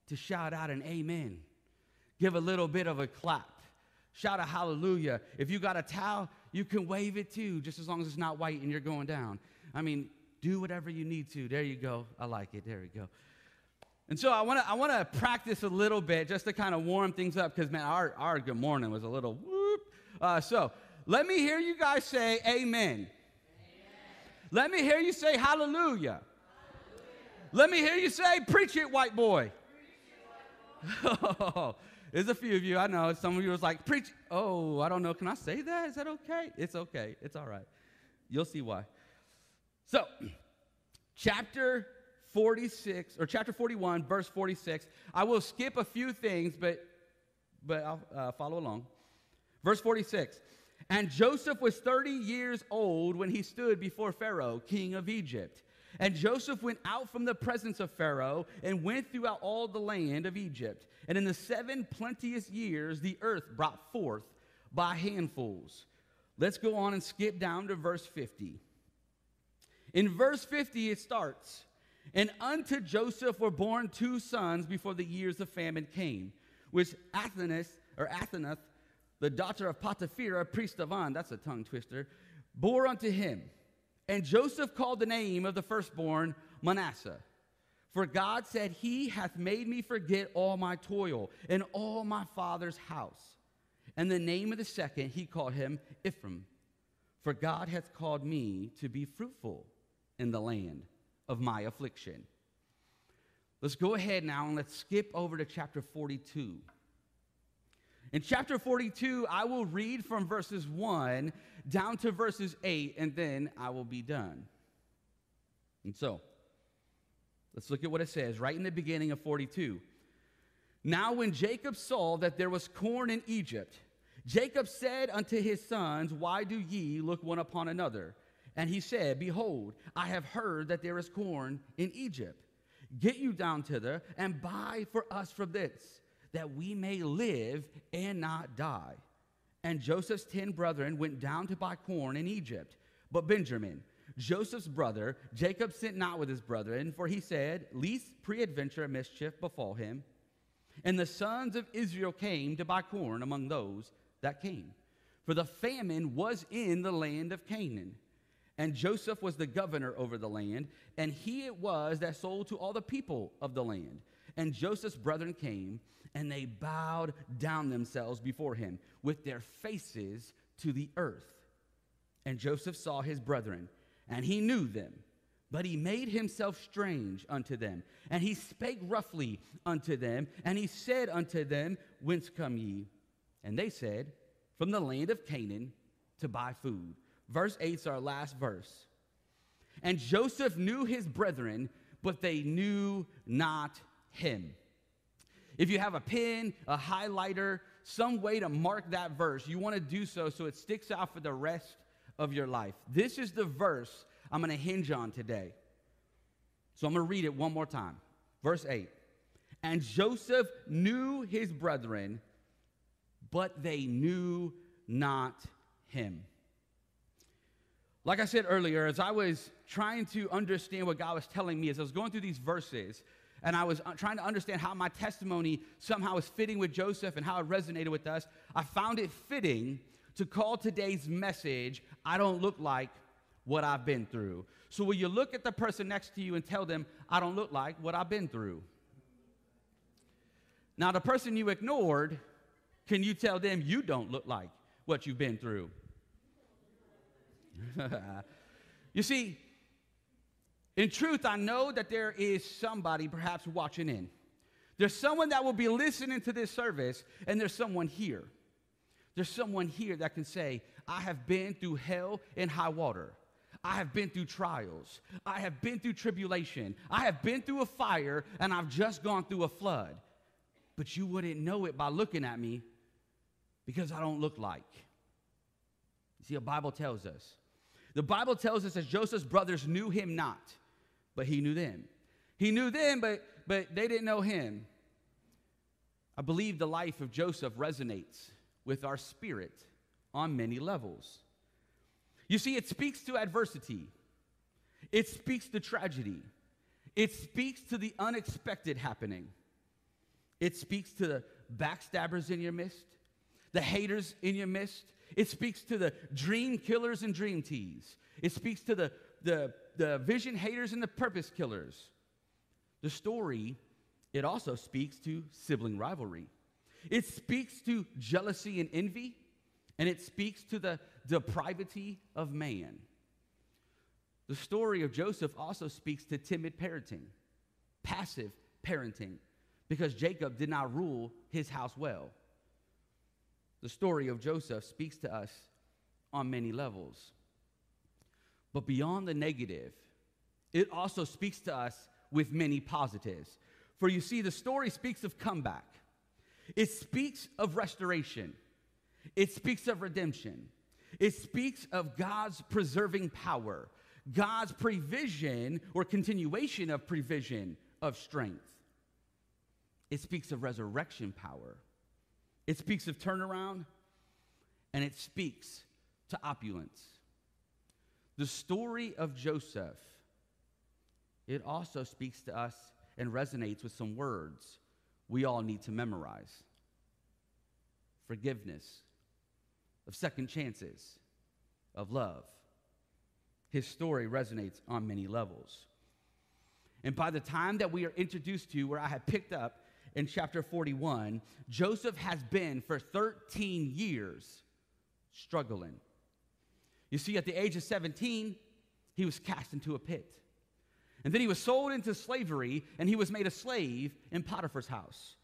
to 0.09 0.17
shout 0.17 0.53
out 0.53 0.71
an 0.71 0.83
amen. 0.83 1.39
Give 2.19 2.37
a 2.37 2.41
little 2.41 2.69
bit 2.69 2.87
of 2.87 3.01
a 3.01 3.07
clap. 3.07 3.51
Shout 4.13 4.41
a 4.41 4.45
hallelujah. 4.45 5.21
If 5.39 5.51
you 5.51 5.59
got 5.59 5.77
a 5.77 5.83
towel, 5.83 6.29
you 6.53 6.65
can 6.65 6.87
wave 6.87 7.17
it 7.17 7.33
too, 7.33 7.61
just 7.61 7.79
as 7.79 7.89
long 7.89 8.01
as 8.01 8.07
it's 8.07 8.17
not 8.17 8.39
white 8.39 8.61
and 8.63 8.71
you're 8.71 8.81
going 8.81 9.07
down. 9.07 9.39
I 9.75 9.83
mean, 9.83 10.09
do 10.41 10.61
whatever 10.61 10.89
you 10.89 11.05
need 11.05 11.31
to. 11.33 11.49
There 11.49 11.63
you 11.63 11.77
go. 11.77 12.07
I 12.19 12.27
like 12.27 12.55
it. 12.55 12.65
There 12.65 12.81
you 12.81 12.91
go. 12.95 13.09
And 14.09 14.19
so 14.19 14.31
I 14.31 14.43
want 14.43 14.61
to 14.61 14.69
I 14.69 14.75
want 14.75 14.93
to 14.93 15.19
practice 15.19 15.63
a 15.63 15.69
little 15.69 16.01
bit 16.01 16.29
just 16.29 16.45
to 16.45 16.53
kind 16.53 16.75
of 16.75 16.85
warm 16.85 17.13
things 17.13 17.37
up 17.37 17.55
because 17.55 17.71
man, 17.71 17.83
our 17.83 18.15
our 18.19 18.39
good 18.39 18.57
morning 18.57 18.91
was 18.91 19.03
a 19.03 19.09
little 19.09 19.35
whoop. 19.35 19.81
Uh, 20.21 20.41
so 20.41 20.73
let 21.07 21.27
me 21.27 21.39
hear 21.39 21.59
you 21.59 21.79
guys 21.79 22.05
say 22.05 22.39
Amen. 22.47 22.67
Amen. 22.93 23.09
Let 24.51 24.71
me 24.71 24.83
hear 24.83 24.99
you 24.99 25.13
say 25.13 25.39
Hallelujah. 25.39 25.75
Hallelujah. 25.75 26.21
Let 27.53 27.71
me 27.71 27.79
hear 27.79 27.97
you 27.97 28.11
say 28.11 28.41
Preach 28.47 28.77
it, 28.77 28.91
white 28.91 29.17
boy. 29.17 29.51
It, 31.03 31.21
white 31.23 31.55
boy. 31.55 31.73
There's 32.13 32.29
a 32.29 32.35
few 32.35 32.57
of 32.57 32.63
you 32.63 32.77
I 32.77 32.87
know. 32.87 33.15
Some 33.15 33.39
of 33.39 33.43
you 33.43 33.51
was 33.51 33.63
like 33.63 33.87
Preach. 33.87 34.09
Oh, 34.31 34.81
I 34.81 34.91
don't 34.91 35.03
know. 35.03 35.15
Can 35.15 35.29
I 35.29 35.35
say 35.35 35.63
that? 35.63 35.89
Is 35.89 35.95
that 35.95 36.07
okay? 36.07 36.51
It's 36.59 36.75
okay. 36.75 37.17
It's 37.23 37.37
all 37.37 37.47
right. 37.47 37.67
You'll 38.29 38.45
see 38.45 38.61
why. 38.61 38.85
So, 39.87 40.05
chapter 41.17 41.87
46 42.35 43.17
or 43.19 43.27
chapter 43.27 43.53
41 43.53 44.05
verse 44.05 44.29
46 44.29 44.87
i 45.15 45.23
will 45.25 45.41
skip 45.41 45.77
a 45.77 45.85
few 45.85 46.13
things 46.13 46.55
but 46.59 46.85
but 47.65 47.83
i'll 47.85 48.01
uh, 48.15 48.33
follow 48.33 48.59
along. 48.59 48.87
Verse 49.63 49.81
46 49.81 50.41
and 50.91 51.09
joseph 51.11 51.61
was 51.63 51.79
30 51.79 52.11
years 52.11 52.63
old 52.71 53.17
when 53.17 53.31
he 53.31 53.43
stood 53.43 53.81
before 53.81 54.13
pharaoh 54.13 54.61
king 54.67 54.95
of 54.95 55.09
egypt. 55.09 55.63
And 56.01 56.15
joseph 56.15 56.63
went 56.63 56.79
out 56.85 57.11
from 57.11 57.25
the 57.25 57.35
presence 57.35 57.81
of 57.81 57.91
pharaoh 57.93 58.47
and 58.63 58.83
went 58.83 59.11
throughout 59.11 59.39
all 59.41 59.69
the 59.69 59.79
land 59.79 60.27
of 60.27 60.37
egypt. 60.37 60.87
And 61.07 61.17
in 61.17 61.25
the 61.25 61.35
seven 61.35 61.87
plenteous 61.89 62.51
years 62.51 63.01
the 63.01 63.17
earth 63.23 63.45
brought 63.57 63.93
forth 63.93 64.25
by 64.73 64.97
handfuls. 64.97 65.87
Let's 66.37 66.59
go 66.59 66.75
on 66.75 66.95
and 66.95 67.03
skip 67.03 67.39
down 67.39 67.69
to 67.69 67.77
verse 67.77 68.05
50 68.05 68.59
in 69.95 70.09
verse 70.09 70.45
50 70.45 70.91
it 70.91 70.99
starts 70.99 71.65
and 72.13 72.31
unto 72.41 72.81
Joseph 72.81 73.41
were 73.41 73.51
born 73.51 73.89
two 73.89 74.19
sons 74.21 74.67
before 74.67 74.95
the 74.95 75.05
years 75.05 75.41
of 75.41 75.49
famine 75.49 75.87
came, 75.95 76.33
which 76.71 76.95
Athenath, 77.15 77.79
or 77.97 78.09
Athanath, 78.09 78.59
the 79.21 79.31
daughter 79.31 79.69
of 79.69 79.81
Potipherah, 79.81 80.45
priest 80.45 80.81
of 80.81 80.93
On, 80.93 81.13
that's 81.13 81.33
a 81.33 81.37
tongue 81.37 81.65
twister, 81.65 82.09
bore 82.55 82.87
unto 82.87 83.11
him. 83.11 83.43
And 84.09 84.23
Joseph 84.23 84.75
called 84.75 85.01
the 85.01 85.07
name 85.07 85.47
of 85.47 85.55
the 85.55 85.63
firstborn 85.63 86.35
Manasseh. 86.61 87.21
For 87.95 88.07
God 88.07 88.47
said, 88.47 88.73
He 88.73 89.09
hath 89.09 89.37
made 89.37 89.67
me 89.67 89.81
forget 89.81 90.31
all 90.35 90.57
my 90.57 90.77
toil 90.77 91.31
and 91.49 91.63
all 91.73 92.05
my 92.05 92.25
father's 92.35 92.77
house. 92.77 93.23
And 93.97 94.11
the 94.11 94.19
name 94.19 94.51
of 94.53 94.59
the 94.59 94.65
second 94.65 95.11
he 95.11 95.25
called 95.25 95.55
him 95.55 95.79
Ephraim. 96.05 96.45
For 97.23 97.33
God 97.33 97.69
hath 97.69 97.95
called 97.95 98.25
me 98.25 98.73
to 98.81 98.89
be 98.89 99.05
fruitful 99.05 99.67
in 100.19 100.33
the 100.33 100.41
land 100.41 100.83
of 101.29 101.41
my 101.41 101.63
affliction. 101.63 102.25
Let's 103.61 103.77
go 103.77 103.95
ahead 103.95 104.25
now 104.25 104.47
and 104.47 104.57
let's 104.57 104.77
skip 104.77 105.11
over 105.15 105.39
to 105.39 105.45
chapter 105.45 105.81
42. 105.81 106.57
In 108.13 108.23
chapter 108.23 108.59
42, 108.59 109.27
I 109.29 109.45
will 109.45 109.65
read 109.65 110.05
from 110.05 110.29
verses 110.29 110.69
1 110.69 111.33
down 111.69 111.97
to 111.99 112.13
verses 112.13 112.57
8, 112.63 112.95
and 112.99 113.17
then 113.17 113.51
I 113.59 113.71
will 113.71 113.85
be 113.85 114.03
done. 114.03 114.45
And 115.85 115.97
so, 115.97 116.21
let's 117.55 117.71
look 117.71 117.83
at 117.83 117.91
what 117.91 118.01
it 118.01 118.09
says 118.09 118.39
right 118.39 118.55
in 118.55 118.63
the 118.63 118.71
beginning 118.71 119.11
of 119.11 119.21
42. 119.21 119.81
Now, 120.85 121.15
when 121.15 121.33
Jacob 121.33 121.77
saw 121.77 122.19
that 122.19 122.37
there 122.37 122.51
was 122.51 122.69
corn 122.69 123.09
in 123.09 123.23
Egypt, 123.27 123.81
Jacob 124.27 124.69
said 124.69 125.11
unto 125.13 125.41
his 125.41 125.67
sons, 125.67 126.13
Why 126.13 126.45
do 126.45 126.59
ye 126.59 127.01
look 127.01 127.23
one 127.23 127.39
upon 127.39 127.69
another? 127.69 128.15
And 128.57 128.71
he 128.71 128.81
said, 128.81 129.19
Behold, 129.19 129.75
I 129.97 130.07
have 130.07 130.25
heard 130.25 130.69
that 130.69 130.83
there 130.83 130.99
is 130.99 131.09
corn 131.09 131.61
in 131.77 131.91
Egypt. 131.95 132.47
Get 133.01 133.17
you 133.17 133.33
down 133.33 133.63
thither 133.63 134.03
and 134.17 134.41
buy 134.41 134.87
for 134.93 135.05
us 135.11 135.33
from 135.33 135.53
this, 135.53 136.01
that 136.33 136.55
we 136.55 136.75
may 136.75 137.03
live 137.03 137.69
and 137.93 138.21
not 138.21 138.57
die. 138.57 138.95
And 139.65 139.81
Joseph's 139.81 140.25
ten 140.25 140.53
brethren 140.53 140.99
went 140.99 141.19
down 141.21 141.47
to 141.49 141.57
buy 141.57 141.75
corn 141.75 142.17
in 142.17 142.29
Egypt. 142.29 142.77
But 143.11 143.27
Benjamin, 143.27 143.83
Joseph's 144.19 144.69
brother, 144.69 145.17
Jacob 145.33 145.73
sent 145.73 145.97
not 145.97 146.19
with 146.19 146.29
his 146.29 146.43
brethren, 146.43 146.93
for 146.93 147.09
he 147.09 147.21
said, 147.21 147.67
Least 147.73 148.13
preadventure 148.23 148.89
mischief 148.89 149.41
befall 149.41 149.75
him. 149.75 150.05
And 150.85 150.99
the 150.99 151.07
sons 151.07 151.57
of 151.57 151.67
Israel 151.73 152.13
came 152.13 152.57
to 152.57 152.65
buy 152.65 152.83
corn 152.83 153.23
among 153.23 153.49
those 153.49 153.93
that 154.21 154.43
came. 154.43 154.73
For 155.25 155.35
the 155.35 155.45
famine 155.45 156.15
was 156.15 156.45
in 156.51 156.83
the 156.83 156.93
land 156.93 157.33
of 157.33 157.47
Canaan. 157.47 157.95
And 158.57 158.75
Joseph 158.75 159.23
was 159.23 159.37
the 159.37 159.47
governor 159.47 159.95
over 159.97 160.17
the 160.17 160.29
land, 160.29 160.69
and 160.97 161.13
he 161.13 161.47
it 161.47 161.59
was 161.59 161.99
that 162.01 162.17
sold 162.17 162.49
to 162.49 162.57
all 162.57 162.73
the 162.73 162.83
people 162.83 163.33
of 163.43 163.55
the 163.55 163.65
land. 163.65 164.01
And 164.37 164.53
Joseph's 164.53 164.97
brethren 164.97 165.35
came, 165.35 165.81
and 166.15 166.31
they 166.31 166.45
bowed 166.45 167.15
down 167.39 167.71
themselves 167.71 168.21
before 168.21 168.55
him 168.55 168.79
with 169.03 169.25
their 169.25 169.41
faces 169.41 170.33
to 170.63 170.73
the 170.73 170.89
earth. 170.97 171.25
And 172.25 172.39
Joseph 172.39 172.77
saw 172.77 173.03
his 173.03 173.21
brethren, 173.21 173.69
and 174.09 174.25
he 174.25 174.41
knew 174.41 174.67
them. 174.67 174.93
But 175.51 175.65
he 175.65 175.77
made 175.77 176.09
himself 176.09 176.61
strange 176.63 177.25
unto 177.29 177.57
them, 177.57 177.83
and 178.11 178.23
he 178.23 178.35
spake 178.35 178.79
roughly 178.83 179.41
unto 179.67 179.97
them, 179.97 180.27
and 180.45 180.59
he 180.59 180.67
said 180.67 181.09
unto 181.09 181.45
them, 181.45 181.79
Whence 182.01 182.29
come 182.29 182.57
ye? 182.57 182.87
And 183.43 183.59
they 183.59 183.71
said, 183.71 184.13
From 184.59 184.71
the 184.71 184.81
land 184.81 185.11
of 185.11 185.27
Canaan 185.27 185.73
to 186.21 186.29
buy 186.29 186.55
food. 186.63 186.95
Verse 187.29 187.57
8 187.61 187.75
is 187.75 187.87
our 187.87 188.01
last 188.01 188.37
verse. 188.39 188.71
And 189.83 189.99
Joseph 189.99 190.57
knew 190.57 190.85
his 190.85 191.07
brethren, 191.07 191.69
but 192.03 192.23
they 192.23 192.43
knew 192.43 193.07
not 193.27 193.81
him. 194.11 194.55
If 195.59 195.71
you 195.71 195.79
have 195.79 195.95
a 195.95 196.01
pen, 196.01 196.53
a 196.67 196.77
highlighter, 196.77 197.61
some 197.85 198.21
way 198.21 198.41
to 198.41 198.49
mark 198.49 198.91
that 198.91 199.13
verse, 199.13 199.47
you 199.47 199.59
want 199.59 199.75
to 199.75 199.81
do 199.81 200.07
so 200.07 200.31
so 200.31 200.47
it 200.47 200.57
sticks 200.57 200.91
out 200.91 201.13
for 201.13 201.21
the 201.21 201.33
rest 201.33 201.77
of 202.19 202.33
your 202.33 202.47
life. 202.47 202.75
This 202.89 203.19
is 203.19 203.33
the 203.33 203.45
verse 203.45 204.05
I'm 204.33 204.41
going 204.41 204.51
to 204.51 204.57
hinge 204.57 204.91
on 204.91 205.11
today. 205.11 205.53
So 206.75 206.87
I'm 206.87 206.95
going 206.95 207.07
to 207.07 207.11
read 207.11 207.25
it 207.25 207.35
one 207.35 207.53
more 207.53 207.67
time. 207.67 207.97
Verse 208.43 208.67
8. 208.69 208.89
And 209.63 209.81
Joseph 209.81 210.49
knew 210.69 211.23
his 211.23 211.53
brethren, 211.53 212.21
but 213.31 213.63
they 213.63 213.87
knew 213.87 214.53
not 214.89 215.43
him. 215.87 216.25
Like 218.05 218.21
I 218.21 218.27
said 218.27 218.45
earlier, 218.47 218.87
as 218.87 219.01
I 219.01 219.11
was 219.11 219.51
trying 219.67 220.05
to 220.07 220.31
understand 220.31 220.87
what 220.87 220.99
God 220.99 221.15
was 221.15 221.27
telling 221.27 221.59
me, 221.61 221.71
as 221.71 221.79
I 221.79 221.83
was 221.83 221.93
going 221.93 222.11
through 222.11 222.21
these 222.21 222.39
verses, 222.39 223.03
and 223.43 223.57
I 223.57 223.65
was 223.65 223.81
uh, 223.85 223.93
trying 223.95 224.19
to 224.19 224.25
understand 224.25 224.61
how 224.61 224.75
my 224.75 224.89
testimony 224.89 225.61
somehow 225.79 226.15
was 226.15 226.29
fitting 226.29 226.59
with 226.59 226.73
Joseph 226.73 227.17
and 227.17 227.25
how 227.25 227.41
it 227.41 227.49
resonated 227.49 227.89
with 227.89 228.07
us, 228.07 228.27
I 228.55 228.63
found 228.63 228.99
it 228.99 229.11
fitting 229.11 229.79
to 230.17 230.27
call 230.27 230.57
today's 230.57 231.09
message, 231.09 231.83
I 232.05 232.19
Don't 232.19 232.43
Look 232.43 232.57
Like 232.59 232.91
What 233.47 233.65
I've 233.65 233.87
Been 233.87 234.07
Through. 234.07 234.45
So, 234.69 234.85
will 234.85 234.95
you 234.95 235.09
look 235.09 235.35
at 235.35 235.45
the 235.45 235.53
person 235.53 235.89
next 235.89 236.15
to 236.17 236.21
you 236.21 236.35
and 236.35 236.45
tell 236.45 236.67
them, 236.67 236.85
I 237.09 237.21
don't 237.21 237.37
look 237.37 237.53
like 237.53 237.77
what 237.81 237.95
I've 237.95 238.09
been 238.09 238.29
through? 238.29 238.63
Now, 240.77 240.93
the 240.93 241.01
person 241.01 241.37
you 241.37 241.49
ignored, 241.49 242.19
can 242.87 243.03
you 243.03 243.15
tell 243.15 243.39
them 243.39 243.63
you 243.65 243.83
don't 243.83 244.11
look 244.11 244.25
like 244.27 244.51
what 244.85 245.07
you've 245.07 245.19
been 245.19 245.39
through? 245.39 245.71
you 248.93 249.03
see, 249.03 249.39
in 250.77 250.91
truth, 250.91 251.25
I 251.25 251.37
know 251.37 251.73
that 251.73 251.89
there 251.91 252.13
is 252.13 252.45
somebody 252.45 253.09
perhaps 253.09 253.47
watching 253.47 253.89
in. 253.89 254.09
There's 254.77 254.95
someone 254.95 255.29
that 255.29 255.45
will 255.45 255.53
be 255.53 255.69
listening 255.69 256.21
to 256.23 256.33
this 256.33 256.51
service, 256.51 257.05
and 257.27 257.41
there's 257.41 257.55
someone 257.55 257.87
here. 257.87 258.25
There's 259.15 259.29
someone 259.29 259.69
here 259.69 259.97
that 259.97 260.15
can 260.15 260.25
say, 260.25 260.63
I 260.89 261.01
have 261.01 261.27
been 261.27 261.55
through 261.55 261.77
hell 261.77 262.21
and 262.37 262.51
high 262.51 262.71
water. 262.71 263.15
I 263.63 263.77
have 263.77 263.95
been 263.95 264.11
through 264.11 264.27
trials. 264.27 265.01
I 265.25 265.41
have 265.41 265.61
been 265.63 265.79
through 265.79 265.95
tribulation. 265.95 266.75
I 266.91 267.05
have 267.05 267.23
been 267.23 267.41
through 267.41 267.63
a 267.63 267.67
fire, 267.67 268.25
and 268.41 268.53
I've 268.53 268.69
just 268.69 269.03
gone 269.03 269.25
through 269.25 269.45
a 269.45 269.49
flood. 269.49 269.97
But 270.77 270.97
you 270.97 271.07
wouldn't 271.07 271.39
know 271.39 271.67
it 271.67 271.77
by 271.77 271.89
looking 271.89 272.25
at 272.25 272.39
me 272.39 272.63
because 273.65 273.93
I 273.93 274.01
don't 274.01 274.21
look 274.21 274.39
like. 274.39 274.63
See, 276.27 276.35
the 276.35 276.41
Bible 276.41 276.73
tells 276.73 277.07
us 277.07 277.37
the 277.95 278.03
Bible 278.03 278.35
tells 278.35 278.65
us 278.65 278.75
that 278.75 278.89
Joseph's 278.89 279.25
brothers 279.25 279.67
knew 279.67 279.91
him 279.91 280.17
not, 280.17 280.53
but 281.15 281.27
he 281.27 281.41
knew 281.41 281.55
them. 281.55 281.85
He 282.37 282.51
knew 282.51 282.71
them, 282.71 283.01
but, 283.01 283.23
but 283.47 283.75
they 283.75 283.87
didn't 283.87 284.05
know 284.05 284.21
him. 284.21 284.67
I 286.17 286.23
believe 286.23 286.59
the 286.59 286.67
life 286.67 287.01
of 287.01 287.11
Joseph 287.11 287.55
resonates 287.55 288.31
with 288.65 288.85
our 288.85 288.97
spirit 288.97 289.65
on 290.13 290.37
many 290.37 290.59
levels. 290.59 291.19
You 292.29 292.39
see, 292.39 292.57
it 292.57 292.69
speaks 292.69 293.03
to 293.03 293.17
adversity, 293.17 293.89
it 294.91 295.09
speaks 295.09 295.49
to 295.49 295.61
tragedy, 295.61 296.23
it 296.97 297.13
speaks 297.13 297.61
to 297.63 297.79
the 297.79 297.95
unexpected 297.99 298.77
happening, 298.77 299.29
it 300.41 300.57
speaks 300.57 300.93
to 300.95 301.07
the 301.07 301.23
backstabbers 301.57 302.31
in 302.31 302.41
your 302.41 302.53
midst, 302.53 302.79
the 303.53 303.61
haters 303.61 304.15
in 304.23 304.35
your 304.35 304.47
midst, 304.47 304.85
it 305.17 305.29
speaks 305.29 305.63
to 305.65 305.79
the 305.79 305.93
dream 306.13 306.59
killers 306.59 307.03
and 307.03 307.15
dream 307.15 307.43
tees. 307.43 307.97
It 308.23 308.33
speaks 308.33 308.63
to 308.63 308.75
the, 308.75 308.93
the, 309.23 309.53
the 309.77 309.99
vision 309.99 310.37
haters 310.37 310.73
and 310.73 310.83
the 310.83 310.89
purpose 310.89 311.31
killers. 311.35 311.91
The 312.83 312.91
story, 312.91 313.57
it 314.13 314.25
also 314.25 314.55
speaks 314.55 314.99
to 315.01 315.25
sibling 315.31 315.79
rivalry. 315.79 316.27
It 316.91 317.07
speaks 317.07 317.61
to 317.63 317.87
jealousy 317.99 318.61
and 318.61 318.69
envy, 318.73 319.17
and 319.79 319.89
it 319.89 320.01
speaks 320.01 320.45
to 320.45 320.59
the 320.59 320.79
depravity 321.07 322.01
of 322.15 322.33
man. 322.33 322.79
The 324.29 324.37
story 324.37 324.83
of 324.83 324.93
Joseph 324.93 325.33
also 325.39 325.69
speaks 325.69 326.05
to 326.07 326.19
timid 326.19 326.59
parenting, 326.59 327.07
passive 327.83 328.33
parenting, 328.67 329.17
because 329.69 329.95
Jacob 329.95 330.39
did 330.39 330.49
not 330.49 330.75
rule 330.75 331.13
his 331.31 331.49
house 331.49 331.73
well 331.77 332.11
the 333.65 333.71
story 333.71 334.09
of 334.09 334.21
Joseph 334.21 334.63
speaks 334.63 334.99
to 334.99 335.13
us 335.13 335.33
on 336.13 336.29
many 336.29 336.53
levels. 336.53 337.13
But 338.53 338.67
beyond 338.67 339.09
the 339.09 339.15
negative, 339.15 339.73
it 340.53 340.69
also 340.71 341.05
speaks 341.05 341.41
to 341.41 341.57
us 341.57 341.75
with 342.13 342.31
many 342.31 342.61
positives. 342.61 343.39
For 343.81 343.89
you 343.89 344.03
see, 344.03 344.21
the 344.21 344.31
story 344.31 344.69
speaks 344.69 345.03
of 345.03 345.17
comeback, 345.17 345.65
it 346.55 346.69
speaks 346.73 347.27
of 347.39 347.57
restoration, 347.57 348.35
it 349.17 349.33
speaks 349.33 349.67
of 349.67 349.81
redemption, 349.81 350.51
it 351.01 351.15
speaks 351.15 351.67
of 351.73 351.97
God's 351.97 352.43
preserving 352.51 353.09
power, 353.09 353.71
God's 354.13 354.53
provision 354.53 355.63
or 355.73 355.87
continuation 355.87 356.69
of 356.69 356.87
provision 356.87 357.57
of 357.81 357.97
strength. 357.97 358.45
It 359.91 360.01
speaks 360.01 360.33
of 360.33 360.43
resurrection 360.43 361.13
power. 361.13 361.57
It 362.47 362.59
speaks 362.59 362.89
of 362.89 362.99
turnaround 362.99 363.65
and 364.73 364.85
it 364.85 364.97
speaks 364.97 365.65
to 366.11 366.19
opulence. 366.23 366.81
The 368.17 368.27
story 368.27 368.95
of 368.97 369.15
Joseph, 369.15 369.79
it 371.27 371.43
also 371.45 371.85
speaks 371.85 372.23
to 372.23 372.37
us 372.37 372.55
and 372.99 373.11
resonates 373.13 373.63
with 373.63 373.73
some 373.73 373.97
words 373.97 374.59
we 375.09 375.25
all 375.25 375.43
need 375.43 375.63
to 375.63 375.71
memorize 375.71 376.43
forgiveness, 378.07 378.83
of 379.87 379.95
second 379.95 380.29
chances, 380.29 380.99
of 381.75 381.91
love. 381.91 382.25
His 383.51 383.67
story 383.67 384.07
resonates 384.07 384.61
on 384.69 384.87
many 384.87 385.07
levels. 385.07 385.67
And 386.83 386.95
by 386.95 387.11
the 387.11 387.21
time 387.21 387.59
that 387.59 387.73
we 387.73 387.87
are 387.87 387.93
introduced 387.97 388.51
to 388.53 388.65
where 388.65 388.81
I 388.81 388.89
have 388.89 389.07
picked 389.07 389.33
up 389.33 389.64
in 389.95 390.07
chapter 390.07 390.43
41, 390.43 391.23
Joseph 391.49 391.97
has 391.97 392.23
been 392.25 392.61
for 392.61 392.79
13 392.79 393.73
years 393.75 394.43
struggling. 395.13 395.75
You 396.91 396.99
see, 396.99 397.17
at 397.17 397.25
the 397.25 397.35
age 397.35 397.57
of 397.57 397.63
17, 397.63 398.37
he 398.95 399.05
was 399.05 399.19
cast 399.19 399.53
into 399.53 399.75
a 399.75 399.79
pit. 399.79 400.11
And 401.05 401.13
then 401.13 401.21
he 401.21 401.27
was 401.27 401.39
sold 401.39 401.73
into 401.73 401.95
slavery 401.95 402.65
and 402.79 402.89
he 402.89 402.97
was 402.97 403.11
made 403.11 403.27
a 403.27 403.31
slave 403.31 403.95
in 404.11 404.23
Potiphar's 404.23 404.67
house. 404.67 405.17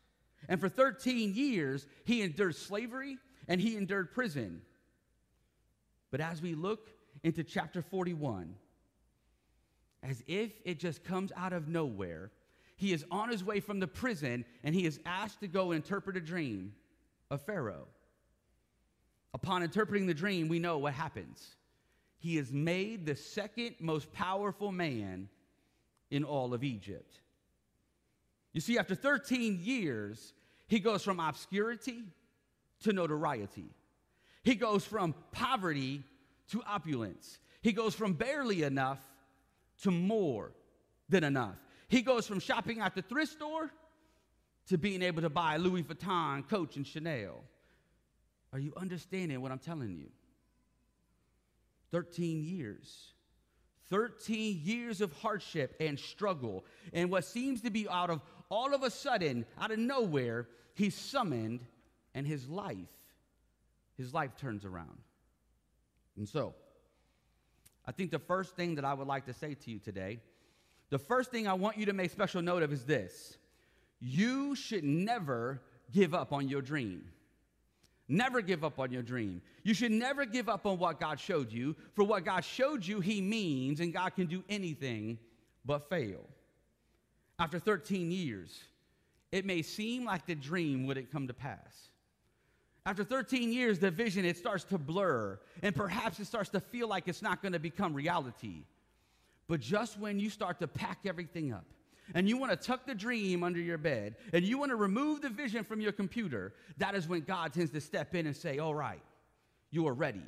And 0.49 0.61
for 0.61 0.69
13 0.69 1.35
years, 1.35 1.87
he 2.05 2.23
endured 2.23 2.55
slavery 2.57 3.19
and 3.49 3.61
he 3.61 3.77
endured 3.77 4.13
prison. 4.13 4.63
But 6.11 6.21
as 6.21 6.43
we 6.43 6.55
look 6.55 6.91
into 7.23 7.45
chapter 7.45 7.83
41, 7.83 8.55
as 10.03 10.23
if 10.27 10.53
it 10.65 10.79
just 10.79 11.05
comes 11.05 11.33
out 11.37 11.53
of 11.53 11.69
nowhere, 11.69 12.31
he 12.81 12.95
is 12.95 13.05
on 13.11 13.29
his 13.29 13.45
way 13.45 13.61
from 13.61 13.79
the 13.79 13.87
prison 13.87 14.43
and 14.65 14.75
he 14.75 14.87
is 14.87 14.99
asked 15.05 15.41
to 15.41 15.47
go 15.47 15.73
interpret 15.73 16.17
a 16.17 16.21
dream 16.21 16.73
of 17.31 17.43
Pharaoh. 17.43 17.87
Upon 19.35 19.63
interpreting 19.63 20.07
the 20.07 20.15
dream, 20.15 20.49
we 20.49 20.59
know 20.59 20.79
what 20.79 20.95
happens. 20.95 21.57
He 22.17 22.39
is 22.39 22.51
made 22.51 23.05
the 23.05 23.17
second 23.17 23.75
most 23.81 24.11
powerful 24.15 24.73
man 24.73 25.29
in 26.11 26.25
all 26.25 26.55
of 26.55 26.65
Egypt. 26.65 27.21
You 28.55 28.63
see, 28.63 28.79
after 28.79 28.95
13 28.95 29.59
years, 29.61 30.33
he 30.67 30.81
goes 30.81 31.03
from 31.03 31.21
obscurity 31.21 32.05
to 32.85 32.95
notoriety. 32.95 33.75
He 34.43 34.55
goes 34.55 34.87
from 34.87 35.15
poverty 35.33 36.03
to 36.49 36.63
opulence. 36.67 37.41
He 37.61 37.73
goes 37.73 37.95
from 37.95 38.15
barely 38.15 38.63
enough 38.63 39.01
to 39.83 39.91
more 39.91 40.53
than 41.11 41.25
enough. 41.25 41.59
He 41.91 42.03
goes 42.03 42.25
from 42.25 42.39
shopping 42.39 42.79
at 42.79 42.95
the 42.95 43.03
thrift 43.03 43.33
store 43.33 43.69
to 44.69 44.79
being 44.79 45.03
able 45.03 45.23
to 45.23 45.29
buy 45.29 45.57
Louis 45.57 45.83
Vuitton, 45.83 46.49
Coach, 46.49 46.77
and 46.77 46.87
Chanel. 46.87 47.43
Are 48.53 48.61
you 48.61 48.73
understanding 48.77 49.41
what 49.41 49.51
I'm 49.51 49.59
telling 49.59 49.97
you? 49.97 50.07
13 51.91 52.45
years. 52.45 53.13
13 53.91 54.61
years 54.63 55.01
of 55.01 55.13
hardship 55.15 55.75
and 55.81 55.99
struggle. 55.99 56.65
And 56.93 57.11
what 57.11 57.25
seems 57.25 57.63
to 57.63 57.71
be 57.71 57.89
out 57.89 58.09
of 58.09 58.21
all 58.49 58.73
of 58.73 58.85
a 58.85 58.91
sudden, 58.91 59.45
out 59.61 59.73
of 59.73 59.79
nowhere, 59.81 60.47
he's 60.75 60.95
summoned 60.95 61.65
and 62.15 62.25
his 62.25 62.49
life, 62.49 62.77
his 63.97 64.15
life 64.15 64.37
turns 64.37 64.65
around. 64.65 64.99
And 66.17 66.29
so, 66.29 66.55
I 67.85 67.91
think 67.91 68.13
the 68.13 68.21
first 68.21 68.55
thing 68.55 68.77
that 68.77 68.85
I 68.85 68.95
would 68.95 69.09
like 69.09 69.27
to 69.27 69.33
say 69.33 69.55
to 69.55 69.71
you 69.73 69.81
today, 69.81 70.21
the 70.91 70.99
first 70.99 71.31
thing 71.31 71.47
I 71.49 71.55
want 71.55 71.79
you 71.79 71.87
to 71.87 71.93
make 71.93 72.11
special 72.11 72.43
note 72.43 72.63
of 72.63 72.73
is 72.73 72.85
this 72.85 73.39
you 74.01 74.55
should 74.55 74.85
never 74.85 75.61
give 75.93 76.15
up 76.15 76.33
on 76.33 76.49
your 76.49 76.63
dream. 76.63 77.05
Never 78.09 78.43
give 78.43 78.65
up 78.65 78.81
on 78.81 78.91
your 78.91 79.03
dream. 79.03 79.41
You 79.63 79.73
should 79.73 79.93
never 79.93 80.25
give 80.25 80.49
up 80.49 80.67
on 80.67 80.79
what 80.79 80.99
God 80.99 81.21
showed 81.21 81.53
you. 81.53 81.77
For 81.95 82.03
what 82.03 82.25
God 82.25 82.41
showed 82.45 82.85
you, 82.85 82.99
He 83.01 83.21
means, 83.21 83.79
and 83.79 83.93
God 83.93 84.17
can 84.17 84.27
do 84.27 84.43
anything 84.49 85.19
but 85.65 85.89
fail. 85.89 86.29
After 87.39 87.61
13 87.61 88.11
years, 88.11 88.59
it 89.31 89.47
may 89.47 89.63
seem 89.63 90.05
like 90.05 90.27
the 90.27 90.35
dream 90.35 90.87
wouldn't 90.87 91.13
come 91.13 91.29
to 91.29 91.35
pass. 91.35 91.91
After 92.85 93.05
13 93.05 93.53
years, 93.53 93.79
the 93.79 93.93
vision 93.93 94.25
it 94.25 94.37
starts 94.37 94.65
to 94.65 94.79
blur, 94.79 95.39
and 95.63 95.75
perhaps 95.75 96.19
it 96.19 96.25
starts 96.25 96.51
to 96.51 96.61
feel 96.61 96.89
like 96.89 97.07
it's 97.07 97.23
not 97.23 97.43
going 97.43 97.53
to 97.53 97.61
become 97.61 97.95
reality. 97.95 98.65
But 99.51 99.59
just 99.59 99.99
when 99.99 100.21
you 100.21 100.31
start 100.31 100.61
to 100.61 100.69
pack 100.69 101.01
everything 101.07 101.53
up, 101.53 101.65
and 102.15 102.29
you 102.29 102.37
want 102.37 102.53
to 102.53 102.57
tuck 102.57 102.87
the 102.87 102.95
dream 102.95 103.43
under 103.43 103.59
your 103.59 103.79
bed 103.79 104.15
and 104.33 104.45
you 104.45 104.59
want 104.59 104.71
to 104.71 104.77
remove 104.77 105.23
the 105.23 105.29
vision 105.29 105.65
from 105.65 105.81
your 105.81 105.91
computer, 105.91 106.55
that 106.79 106.95
is 106.95 107.09
when 107.09 107.23
God 107.23 107.53
tends 107.53 107.73
to 107.73 107.81
step 107.81 108.15
in 108.15 108.27
and 108.27 108.37
say, 108.37 108.59
All 108.59 108.77
right, 108.77 109.03
you 109.73 109.89
are 109.89 109.93
ready. 109.93 110.23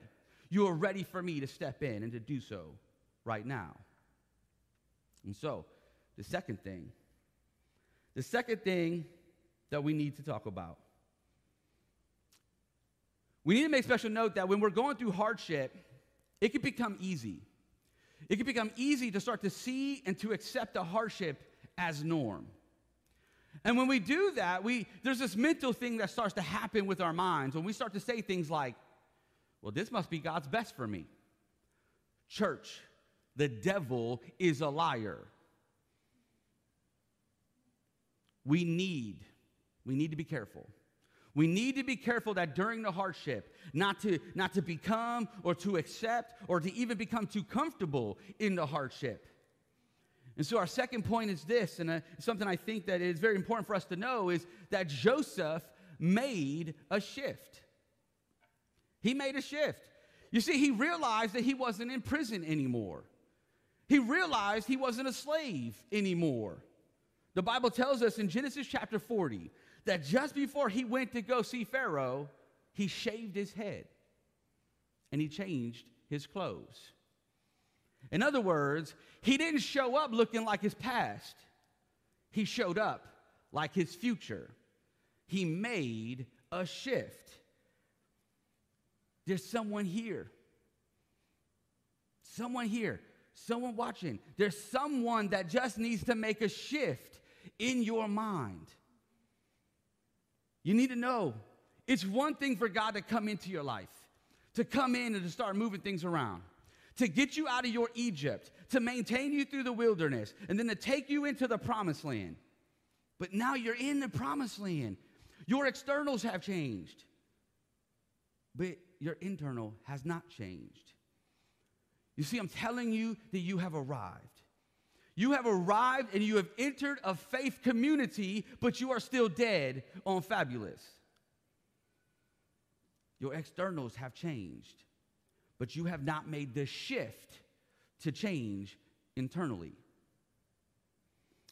You 0.49 0.67
are 0.67 0.75
ready 0.75 1.05
for 1.05 1.23
me 1.23 1.39
to 1.39 1.47
step 1.47 1.85
in 1.85 2.03
and 2.03 2.11
to 2.11 2.19
do 2.19 2.41
so 2.41 2.65
right 3.25 3.47
now. 3.47 3.77
And 5.25 5.37
so, 5.37 5.67
the 6.19 6.25
second 6.25 6.61
thing, 6.65 6.91
the 8.17 8.25
second 8.25 8.65
thing 8.65 9.05
that 9.71 9.85
we 9.85 9.95
need 9.95 10.17
to 10.17 10.23
talk 10.25 10.47
about. 10.47 10.79
We 13.45 13.55
need 13.55 13.63
to 13.63 13.69
make 13.69 13.85
special 13.85 14.11
note 14.11 14.35
that 14.35 14.49
when 14.49 14.59
we're 14.59 14.71
going 14.71 14.97
through 14.97 15.13
hardship, 15.13 15.77
it 16.41 16.49
can 16.49 16.61
become 16.61 16.97
easy. 17.01 17.43
It 18.29 18.37
can 18.37 18.47
become 18.47 18.71
easy 18.77 19.11
to 19.11 19.21
start 19.21 19.43
to 19.43 19.51
see 19.51 20.03
and 20.07 20.19
to 20.21 20.33
accept 20.33 20.75
the 20.75 20.85
hardship 20.85 21.41
as 21.79 22.03
norm. 22.05 22.47
And 23.65 23.77
when 23.77 23.87
we 23.87 23.99
do 23.99 24.33
that, 24.37 24.65
we, 24.65 24.87
there's 25.03 25.19
this 25.19 25.37
mental 25.37 25.73
thing 25.73 25.99
that 25.99 26.11
starts 26.11 26.35
to 26.35 26.43
happen 26.43 26.87
with 26.87 27.01
our 27.01 27.13
minds 27.13 27.55
when 27.55 27.65
we 27.65 27.73
start 27.73 27.93
to 27.95 28.01
say 28.01 28.21
things 28.21 28.51
like, 28.51 28.75
well, 29.61 29.73
this 29.73 29.93
must 29.93 30.11
be 30.11 30.19
God's 30.19 30.49
best 30.49 30.75
for 30.75 30.87
me. 30.87 31.07
Church, 32.29 32.81
the 33.37 33.49
devil 33.49 34.23
is 34.39 34.61
a 34.61 34.69
liar. 34.69 35.19
We 38.45 38.65
need, 38.65 39.21
we 39.87 39.95
need 39.95 40.11
to 40.11 40.17
be 40.17 40.25
careful. 40.25 40.67
We 41.35 41.47
need 41.47 41.77
to 41.77 41.85
be 41.85 41.97
careful 41.97 42.35
that 42.35 42.55
during 42.55 42.83
the 42.83 42.93
hardship, 42.93 43.55
not 43.73 44.01
to, 44.01 44.19
not 44.35 44.53
to 44.55 44.63
become 44.63 45.29
or 45.43 45.55
to 45.57 45.77
accept 45.77 46.35
or 46.47 46.61
to 46.61 46.73
even 46.75 46.99
become 46.99 47.27
too 47.27 47.43
comfortable 47.43 48.19
in 48.39 48.55
the 48.55 48.67
hardship. 48.67 49.27
And 50.37 50.47
so 50.47 50.59
our 50.59 50.67
second 50.67 51.05
point 51.05 51.31
is 51.31 51.45
this, 51.45 51.79
and 51.79 51.91
uh, 51.91 52.01
something 52.19 52.47
I 52.47 52.57
think 52.57 52.87
that 52.87 53.01
is 53.01 53.19
very 53.19 53.37
important 53.37 53.67
for 53.67 53.75
us 53.75 53.85
to 53.87 53.97
know 53.97 54.31
is 54.31 54.47
that 54.71 54.89
Joseph 54.89 55.63
made 55.99 56.75
a 56.91 57.01
shift. 57.01 57.63
He 59.01 59.15
made 59.15 59.37
a 59.37 59.43
shift. 59.43 59.81
You 60.31 60.41
see, 60.41 60.59
he 60.59 60.71
realized 60.71 61.35
that 61.35 61.45
he 61.45 61.55
wasn't 61.55 61.93
in 61.93 62.01
prison 62.01 62.45
anymore. 62.45 63.05
He 63.89 63.99
realized 63.99 64.67
he 64.67 64.77
wasn't 64.77 65.09
a 65.09 65.13
slave 65.13 65.77
anymore. 65.93 66.65
The 67.35 67.43
Bible 67.43 67.71
tells 67.71 68.03
us 68.03 68.19
in 68.19 68.29
Genesis 68.29 68.67
chapter 68.67 68.99
40 68.99 69.51
that 69.85 70.05
just 70.05 70.35
before 70.35 70.69
he 70.69 70.85
went 70.85 71.13
to 71.13 71.23
go 71.23 71.43
see 71.43 71.65
Pharaoh, 71.65 72.29
he 72.73 72.87
shaved 72.87 73.35
his 73.35 73.53
head 73.53 73.87
and 75.11 75.21
he 75.21 75.29
changed 75.29 75.87
his 76.09 76.27
clothes. 76.27 76.93
In 78.11 78.23
other 78.23 78.41
words, 78.41 78.95
he 79.21 79.37
didn't 79.37 79.61
show 79.61 79.97
up 79.97 80.13
looking 80.13 80.45
like 80.45 80.63
his 80.63 80.75
past, 80.75 81.37
he 82.31 82.45
showed 82.45 82.79
up 82.79 83.07
like 83.53 83.75
his 83.75 83.95
future. 83.95 84.51
He 85.27 85.45
made 85.45 86.27
a 86.51 86.67
shift. 86.67 87.39
There's 89.27 89.45
someone 89.45 89.85
here. 89.85 90.31
Someone 92.23 92.67
here. 92.67 93.01
Someone 93.35 93.77
watching. 93.77 94.19
There's 94.37 94.59
someone 94.59 95.29
that 95.29 95.49
just 95.49 95.79
needs 95.79 96.05
to 96.05 96.15
make 96.15 96.43
a 96.43 96.49
shift 96.49 97.21
in 97.59 97.83
your 97.83 98.09
mind. 98.09 98.69
You 100.63 100.75
need 100.75 100.91
to 100.91 100.97
know 100.97 101.35
it's 101.87 102.05
one 102.05 102.35
thing 102.35 102.57
for 102.57 102.69
God 102.69 102.95
to 102.95 103.03
come 103.03 103.29
into 103.29 103.51
your 103.51 103.63
life, 103.63 103.89
to 104.55 104.65
come 104.65 104.95
in 104.95 105.15
and 105.15 105.25
to 105.25 105.31
start 105.31 105.57
moving 105.57 105.81
things 105.81 106.05
around 106.05 106.43
to 106.97 107.09
get 107.09 107.37
you 107.37 107.49
out 107.49 107.65
of 107.65 107.71
your 107.71 107.89
Egypt, 107.95 108.51
to 108.71 108.81
maintain 108.81 109.33
you 109.33 109.45
through 109.45 109.63
the 109.63 109.73
wilderness, 109.73 110.35
and 110.49 110.59
then 110.59 110.69
to 110.69 110.75
take 110.75 111.09
you 111.09 111.25
into 111.25 111.47
the 111.47 111.59
promised 111.59 112.05
land. 112.05 112.37
But 113.19 113.33
now 113.33 113.55
you're 113.55 113.75
in 113.77 114.01
the 114.01 114.09
promised 114.09 114.59
land. 114.59 114.97
Your 115.47 115.67
externals 115.67 116.23
have 116.23 116.43
changed, 116.43 117.05
but 118.55 118.77
your 119.01 119.17
internal 119.21 119.75
has 119.85 120.05
not 120.05 120.29
changed. 120.29 120.93
You 122.17 122.25
see, 122.25 122.39
I'm 122.39 122.49
telling 122.49 122.93
you 122.93 123.17
that 123.33 123.39
you 123.39 123.59
have 123.59 123.75
arrived. 123.75 124.32
You 125.23 125.33
have 125.33 125.47
arrived 125.47 126.15
and 126.15 126.23
you 126.23 126.37
have 126.37 126.49
entered 126.59 126.99
a 127.03 127.15
faith 127.15 127.61
community, 127.63 128.45
but 128.61 128.81
you 128.81 128.91
are 128.91 129.01
still 129.01 129.29
dead 129.29 129.85
on 130.05 130.21
fabulous. 130.23 130.83
Your 133.21 133.35
externals 133.35 133.95
have 133.97 134.15
changed 134.15 134.83
but 135.63 135.77
you 135.77 135.85
have 135.85 136.03
not 136.03 136.29
made 136.29 136.55
the 136.57 136.67
shift 136.67 137.39
to 138.01 138.11
change 138.11 138.77
internally. 139.15 139.71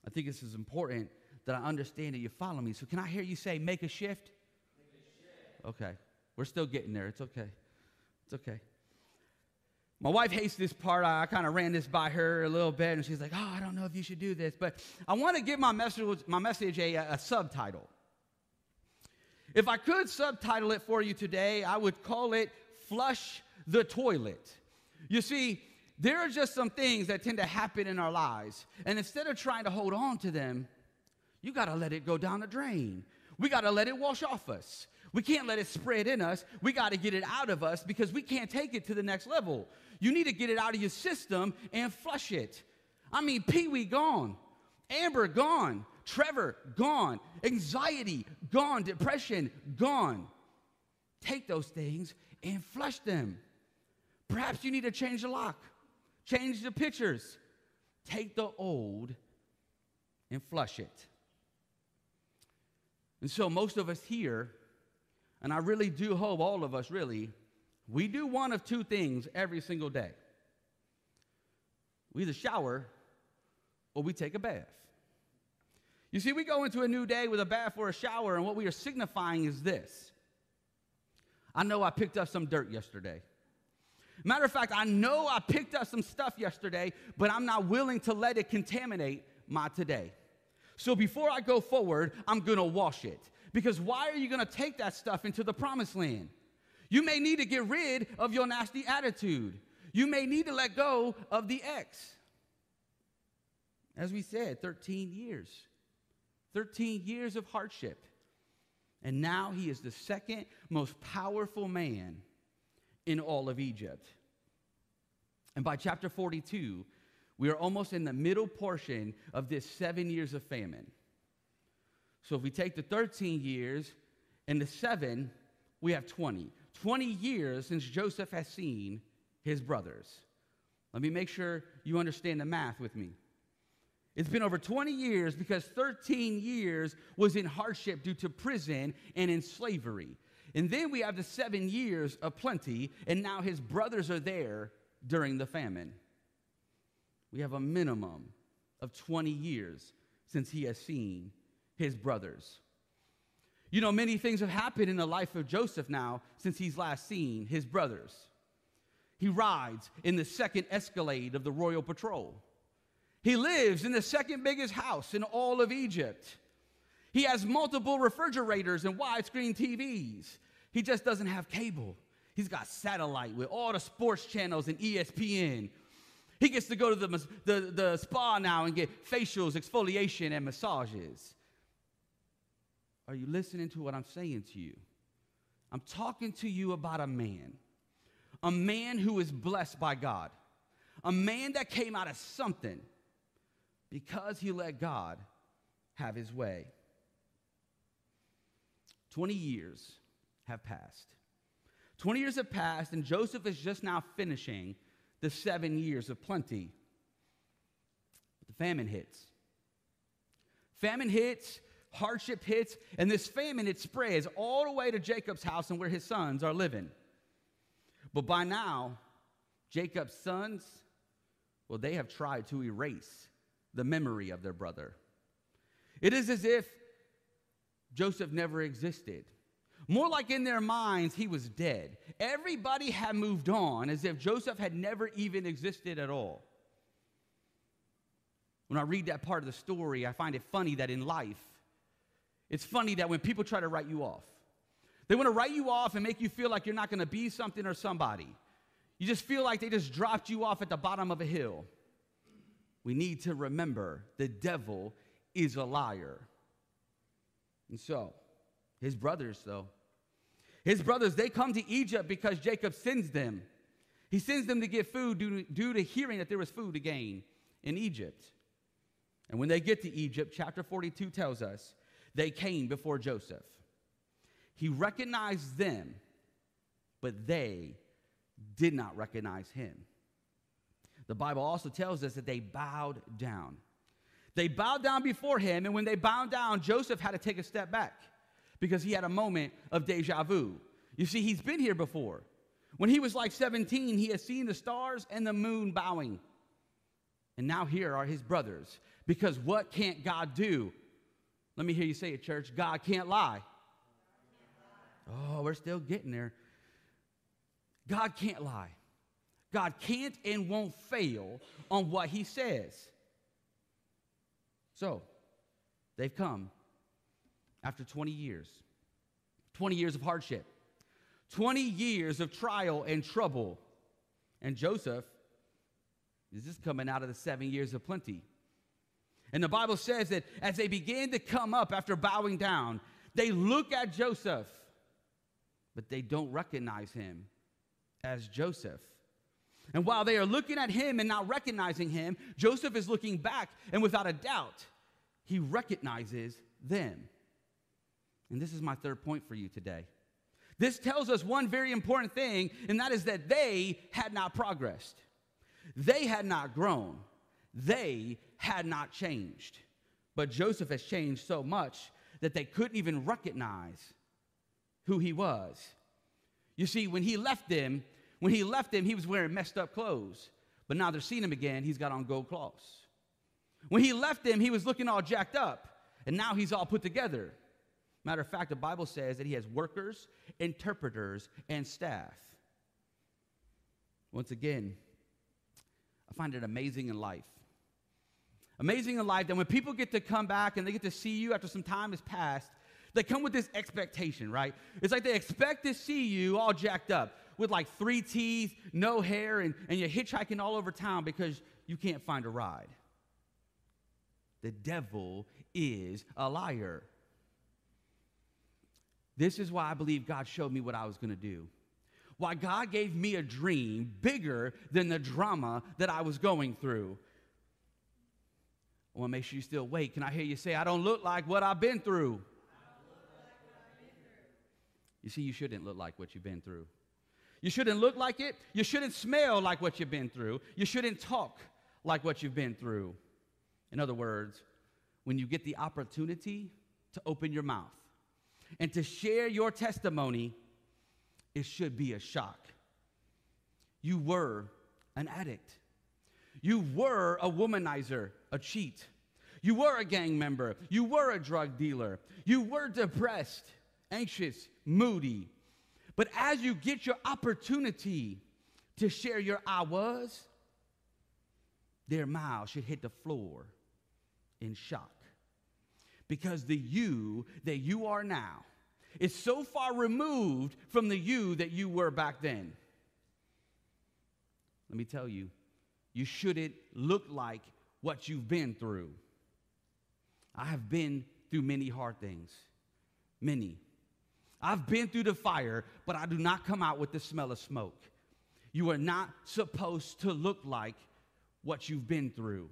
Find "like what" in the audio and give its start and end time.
421.05-421.43, 425.77-426.15, 429.41-429.81, 431.85-432.23, 477.09-478.09, 490.45-491.69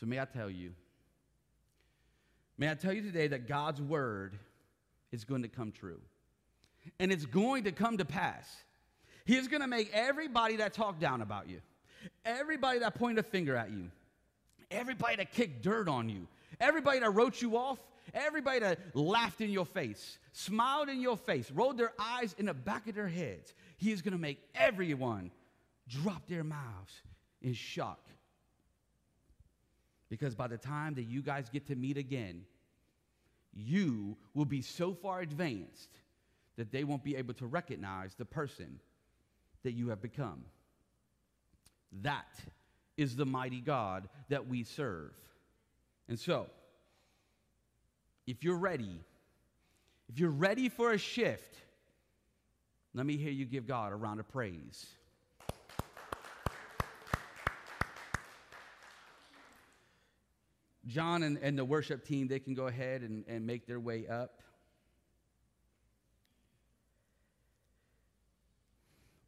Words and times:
So, 0.00 0.06
may 0.06 0.20
I 0.20 0.24
tell 0.24 0.48
you, 0.48 0.72
May 2.58 2.68
I 2.68 2.74
tell 2.74 2.92
you 2.92 3.02
today 3.02 3.28
that 3.28 3.46
God's 3.46 3.80
word 3.80 4.36
is 5.12 5.24
going 5.24 5.42
to 5.42 5.48
come 5.48 5.70
true. 5.70 6.00
And 6.98 7.12
it's 7.12 7.24
going 7.24 7.64
to 7.64 7.72
come 7.72 7.98
to 7.98 8.04
pass. 8.04 8.64
He 9.28 9.36
is 9.36 9.46
going 9.46 9.60
to 9.60 9.68
make 9.68 9.90
everybody 9.92 10.56
that 10.56 10.72
talked 10.72 11.00
down 11.00 11.20
about 11.20 11.50
you, 11.50 11.60
everybody 12.24 12.78
that 12.78 12.94
pointed 12.94 13.18
a 13.18 13.28
finger 13.28 13.56
at 13.56 13.70
you, 13.70 13.90
everybody 14.70 15.16
that 15.16 15.32
kicked 15.32 15.60
dirt 15.60 15.86
on 15.86 16.08
you, 16.08 16.26
everybody 16.58 17.00
that 17.00 17.10
wrote 17.10 17.42
you 17.42 17.58
off, 17.58 17.78
everybody 18.14 18.60
that 18.60 18.78
laughed 18.96 19.42
in 19.42 19.50
your 19.50 19.66
face, 19.66 20.16
smiled 20.32 20.88
in 20.88 21.02
your 21.02 21.18
face, 21.18 21.50
rolled 21.50 21.76
their 21.76 21.92
eyes 21.98 22.34
in 22.38 22.46
the 22.46 22.54
back 22.54 22.88
of 22.88 22.94
their 22.94 23.06
heads, 23.06 23.52
he 23.76 23.92
is 23.92 24.00
going 24.00 24.12
to 24.12 24.18
make 24.18 24.38
everyone 24.54 25.30
drop 25.86 26.26
their 26.26 26.42
mouths 26.42 27.02
in 27.42 27.52
shock. 27.52 28.00
Because 30.08 30.34
by 30.34 30.46
the 30.46 30.56
time 30.56 30.94
that 30.94 31.04
you 31.04 31.20
guys 31.20 31.50
get 31.50 31.66
to 31.66 31.76
meet 31.76 31.98
again, 31.98 32.46
you 33.52 34.16
will 34.32 34.46
be 34.46 34.62
so 34.62 34.94
far 34.94 35.20
advanced 35.20 35.90
that 36.56 36.72
they 36.72 36.82
won't 36.82 37.04
be 37.04 37.14
able 37.14 37.34
to 37.34 37.46
recognize 37.46 38.14
the 38.14 38.24
person 38.24 38.80
that 39.68 39.74
you 39.74 39.90
have 39.90 40.00
become. 40.00 40.42
That 42.00 42.40
is 42.96 43.16
the 43.16 43.26
mighty 43.26 43.60
God 43.60 44.08
that 44.30 44.48
we 44.48 44.64
serve. 44.64 45.14
And 46.08 46.18
so, 46.18 46.46
if 48.26 48.42
you're 48.42 48.56
ready, 48.56 48.98
if 50.08 50.18
you're 50.18 50.30
ready 50.30 50.70
for 50.70 50.92
a 50.92 50.96
shift, 50.96 51.54
let 52.94 53.04
me 53.04 53.18
hear 53.18 53.30
you 53.30 53.44
give 53.44 53.66
God 53.66 53.92
a 53.92 53.96
round 53.96 54.20
of 54.20 54.28
praise. 54.30 54.86
John 60.86 61.24
and, 61.24 61.36
and 61.42 61.58
the 61.58 61.64
worship 61.66 62.06
team, 62.06 62.26
they 62.26 62.38
can 62.38 62.54
go 62.54 62.68
ahead 62.68 63.02
and, 63.02 63.22
and 63.28 63.46
make 63.46 63.66
their 63.66 63.80
way 63.80 64.06
up. 64.08 64.40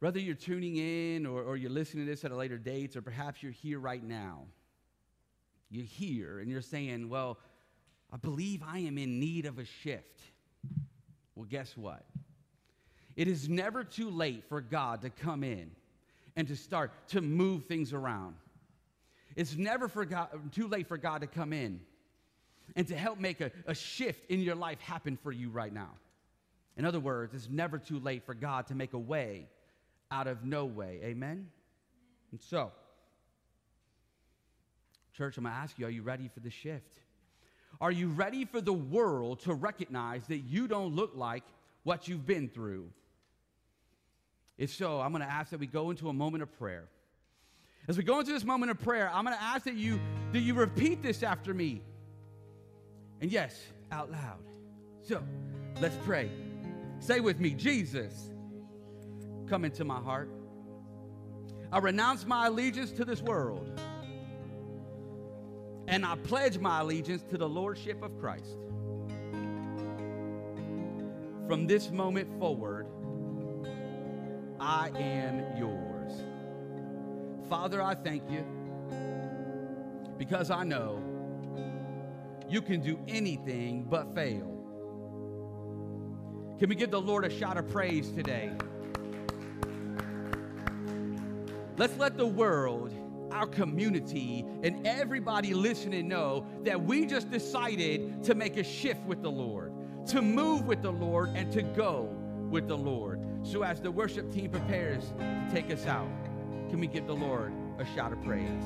Whether 0.01 0.17
you're 0.17 0.33
tuning 0.33 0.77
in 0.77 1.27
or, 1.27 1.43
or 1.43 1.55
you're 1.55 1.69
listening 1.69 2.07
to 2.07 2.11
this 2.11 2.25
at 2.25 2.31
a 2.31 2.35
later 2.35 2.57
date, 2.57 2.95
or 2.95 3.03
perhaps 3.03 3.43
you're 3.43 3.51
here 3.51 3.79
right 3.79 4.03
now, 4.03 4.45
you're 5.69 5.85
here 5.85 6.39
and 6.39 6.49
you're 6.49 6.63
saying, 6.63 7.07
Well, 7.07 7.37
I 8.11 8.17
believe 8.17 8.63
I 8.65 8.79
am 8.79 8.97
in 8.97 9.19
need 9.19 9.45
of 9.45 9.59
a 9.59 9.63
shift. 9.63 10.19
Well, 11.35 11.45
guess 11.47 11.77
what? 11.77 12.03
It 13.15 13.27
is 13.27 13.47
never 13.47 13.83
too 13.83 14.09
late 14.09 14.43
for 14.49 14.59
God 14.59 15.01
to 15.03 15.11
come 15.11 15.43
in 15.43 15.69
and 16.35 16.47
to 16.47 16.55
start 16.55 16.91
to 17.09 17.21
move 17.21 17.65
things 17.65 17.93
around. 17.93 18.33
It's 19.35 19.55
never 19.55 19.87
for 19.87 20.03
God, 20.03 20.29
too 20.51 20.67
late 20.67 20.87
for 20.87 20.97
God 20.97 21.21
to 21.21 21.27
come 21.27 21.53
in 21.53 21.79
and 22.75 22.87
to 22.87 22.95
help 22.95 23.19
make 23.19 23.39
a, 23.39 23.51
a 23.67 23.75
shift 23.75 24.31
in 24.31 24.39
your 24.39 24.55
life 24.55 24.81
happen 24.81 25.15
for 25.15 25.31
you 25.31 25.51
right 25.51 25.71
now. 25.71 25.91
In 26.75 26.85
other 26.85 26.99
words, 26.99 27.35
it's 27.35 27.49
never 27.49 27.77
too 27.77 27.99
late 27.99 28.25
for 28.25 28.33
God 28.33 28.65
to 28.67 28.75
make 28.75 28.93
a 28.93 28.99
way 28.99 29.47
out 30.11 30.27
of 30.27 30.43
no 30.43 30.65
way. 30.65 30.99
Amen? 31.03 31.47
And 32.31 32.41
so, 32.41 32.71
church, 35.13 35.37
I'm 35.37 35.43
going 35.43 35.55
to 35.55 35.59
ask 35.59 35.79
you 35.79 35.85
are 35.85 35.89
you 35.89 36.03
ready 36.03 36.29
for 36.33 36.41
the 36.41 36.49
shift? 36.49 36.99
Are 37.79 37.91
you 37.91 38.09
ready 38.09 38.45
for 38.45 38.61
the 38.61 38.73
world 38.73 39.39
to 39.41 39.53
recognize 39.53 40.27
that 40.27 40.39
you 40.39 40.67
don't 40.67 40.93
look 40.93 41.13
like 41.15 41.43
what 41.83 42.07
you've 42.07 42.25
been 42.25 42.49
through? 42.49 42.89
If 44.57 44.71
so, 44.71 44.99
I'm 44.99 45.11
going 45.11 45.23
to 45.23 45.31
ask 45.31 45.51
that 45.51 45.59
we 45.59 45.67
go 45.67 45.89
into 45.89 46.09
a 46.09 46.13
moment 46.13 46.43
of 46.43 46.51
prayer. 46.59 46.87
As 47.87 47.97
we 47.97 48.03
go 48.03 48.19
into 48.19 48.31
this 48.31 48.43
moment 48.43 48.69
of 48.69 48.79
prayer, 48.79 49.09
I'm 49.11 49.25
going 49.25 49.35
to 49.35 49.43
ask 49.43 49.63
that 49.65 49.73
you 49.73 49.99
that 50.33 50.39
you 50.39 50.53
repeat 50.53 51.01
this 51.01 51.23
after 51.23 51.53
me. 51.53 51.81
And 53.21 53.31
yes, 53.31 53.59
out 53.91 54.11
loud. 54.11 54.39
So, 55.01 55.23
let's 55.79 55.95
pray. 56.05 56.29
Say 56.99 57.19
with 57.19 57.39
me, 57.39 57.51
Jesus, 57.51 58.29
come 59.47 59.65
into 59.65 59.83
my 59.83 59.99
heart. 59.99 60.29
I 61.71 61.79
renounce 61.79 62.25
my 62.25 62.47
allegiance 62.47 62.91
to 62.93 63.05
this 63.05 63.21
world. 63.21 63.79
And 65.87 66.05
I 66.05 66.15
pledge 66.15 66.57
my 66.57 66.81
allegiance 66.81 67.23
to 67.31 67.37
the 67.37 67.47
lordship 67.47 68.01
of 68.01 68.17
Christ. 68.19 68.57
From 71.47 71.67
this 71.67 71.91
moment 71.91 72.29
forward, 72.39 72.87
I 74.59 74.89
am 74.95 75.57
yours. 75.57 76.13
Father, 77.49 77.81
I 77.81 77.95
thank 77.95 78.29
you 78.29 78.45
because 80.17 80.51
I 80.51 80.63
know 80.63 81.01
you 82.47 82.61
can 82.61 82.81
do 82.81 82.99
anything 83.07 83.85
but 83.89 84.13
fail. 84.13 84.47
Can 86.59 86.69
we 86.69 86.75
give 86.75 86.91
the 86.91 87.01
Lord 87.01 87.25
a 87.25 87.29
shout 87.29 87.57
of 87.57 87.67
praise 87.69 88.11
today? 88.11 88.51
Let's 91.81 91.97
let 91.97 92.15
the 92.15 92.27
world, 92.27 92.93
our 93.31 93.47
community, 93.47 94.45
and 94.61 94.85
everybody 94.85 95.55
listening 95.55 96.07
know 96.07 96.45
that 96.61 96.79
we 96.79 97.07
just 97.07 97.31
decided 97.31 98.23
to 98.25 98.35
make 98.35 98.57
a 98.57 98.63
shift 98.63 99.03
with 99.07 99.23
the 99.23 99.31
Lord, 99.31 99.73
to 100.09 100.21
move 100.21 100.67
with 100.67 100.83
the 100.83 100.91
Lord, 100.91 101.29
and 101.29 101.51
to 101.53 101.63
go 101.63 102.15
with 102.51 102.67
the 102.67 102.77
Lord. 102.77 103.19
So, 103.41 103.63
as 103.63 103.81
the 103.81 103.89
worship 103.89 104.31
team 104.31 104.51
prepares 104.51 105.11
to 105.17 105.47
take 105.51 105.71
us 105.71 105.87
out, 105.87 106.07
can 106.69 106.79
we 106.79 106.85
give 106.85 107.07
the 107.07 107.15
Lord 107.15 107.51
a 107.79 107.85
shout 107.95 108.13
of 108.13 108.21
praise? 108.21 108.61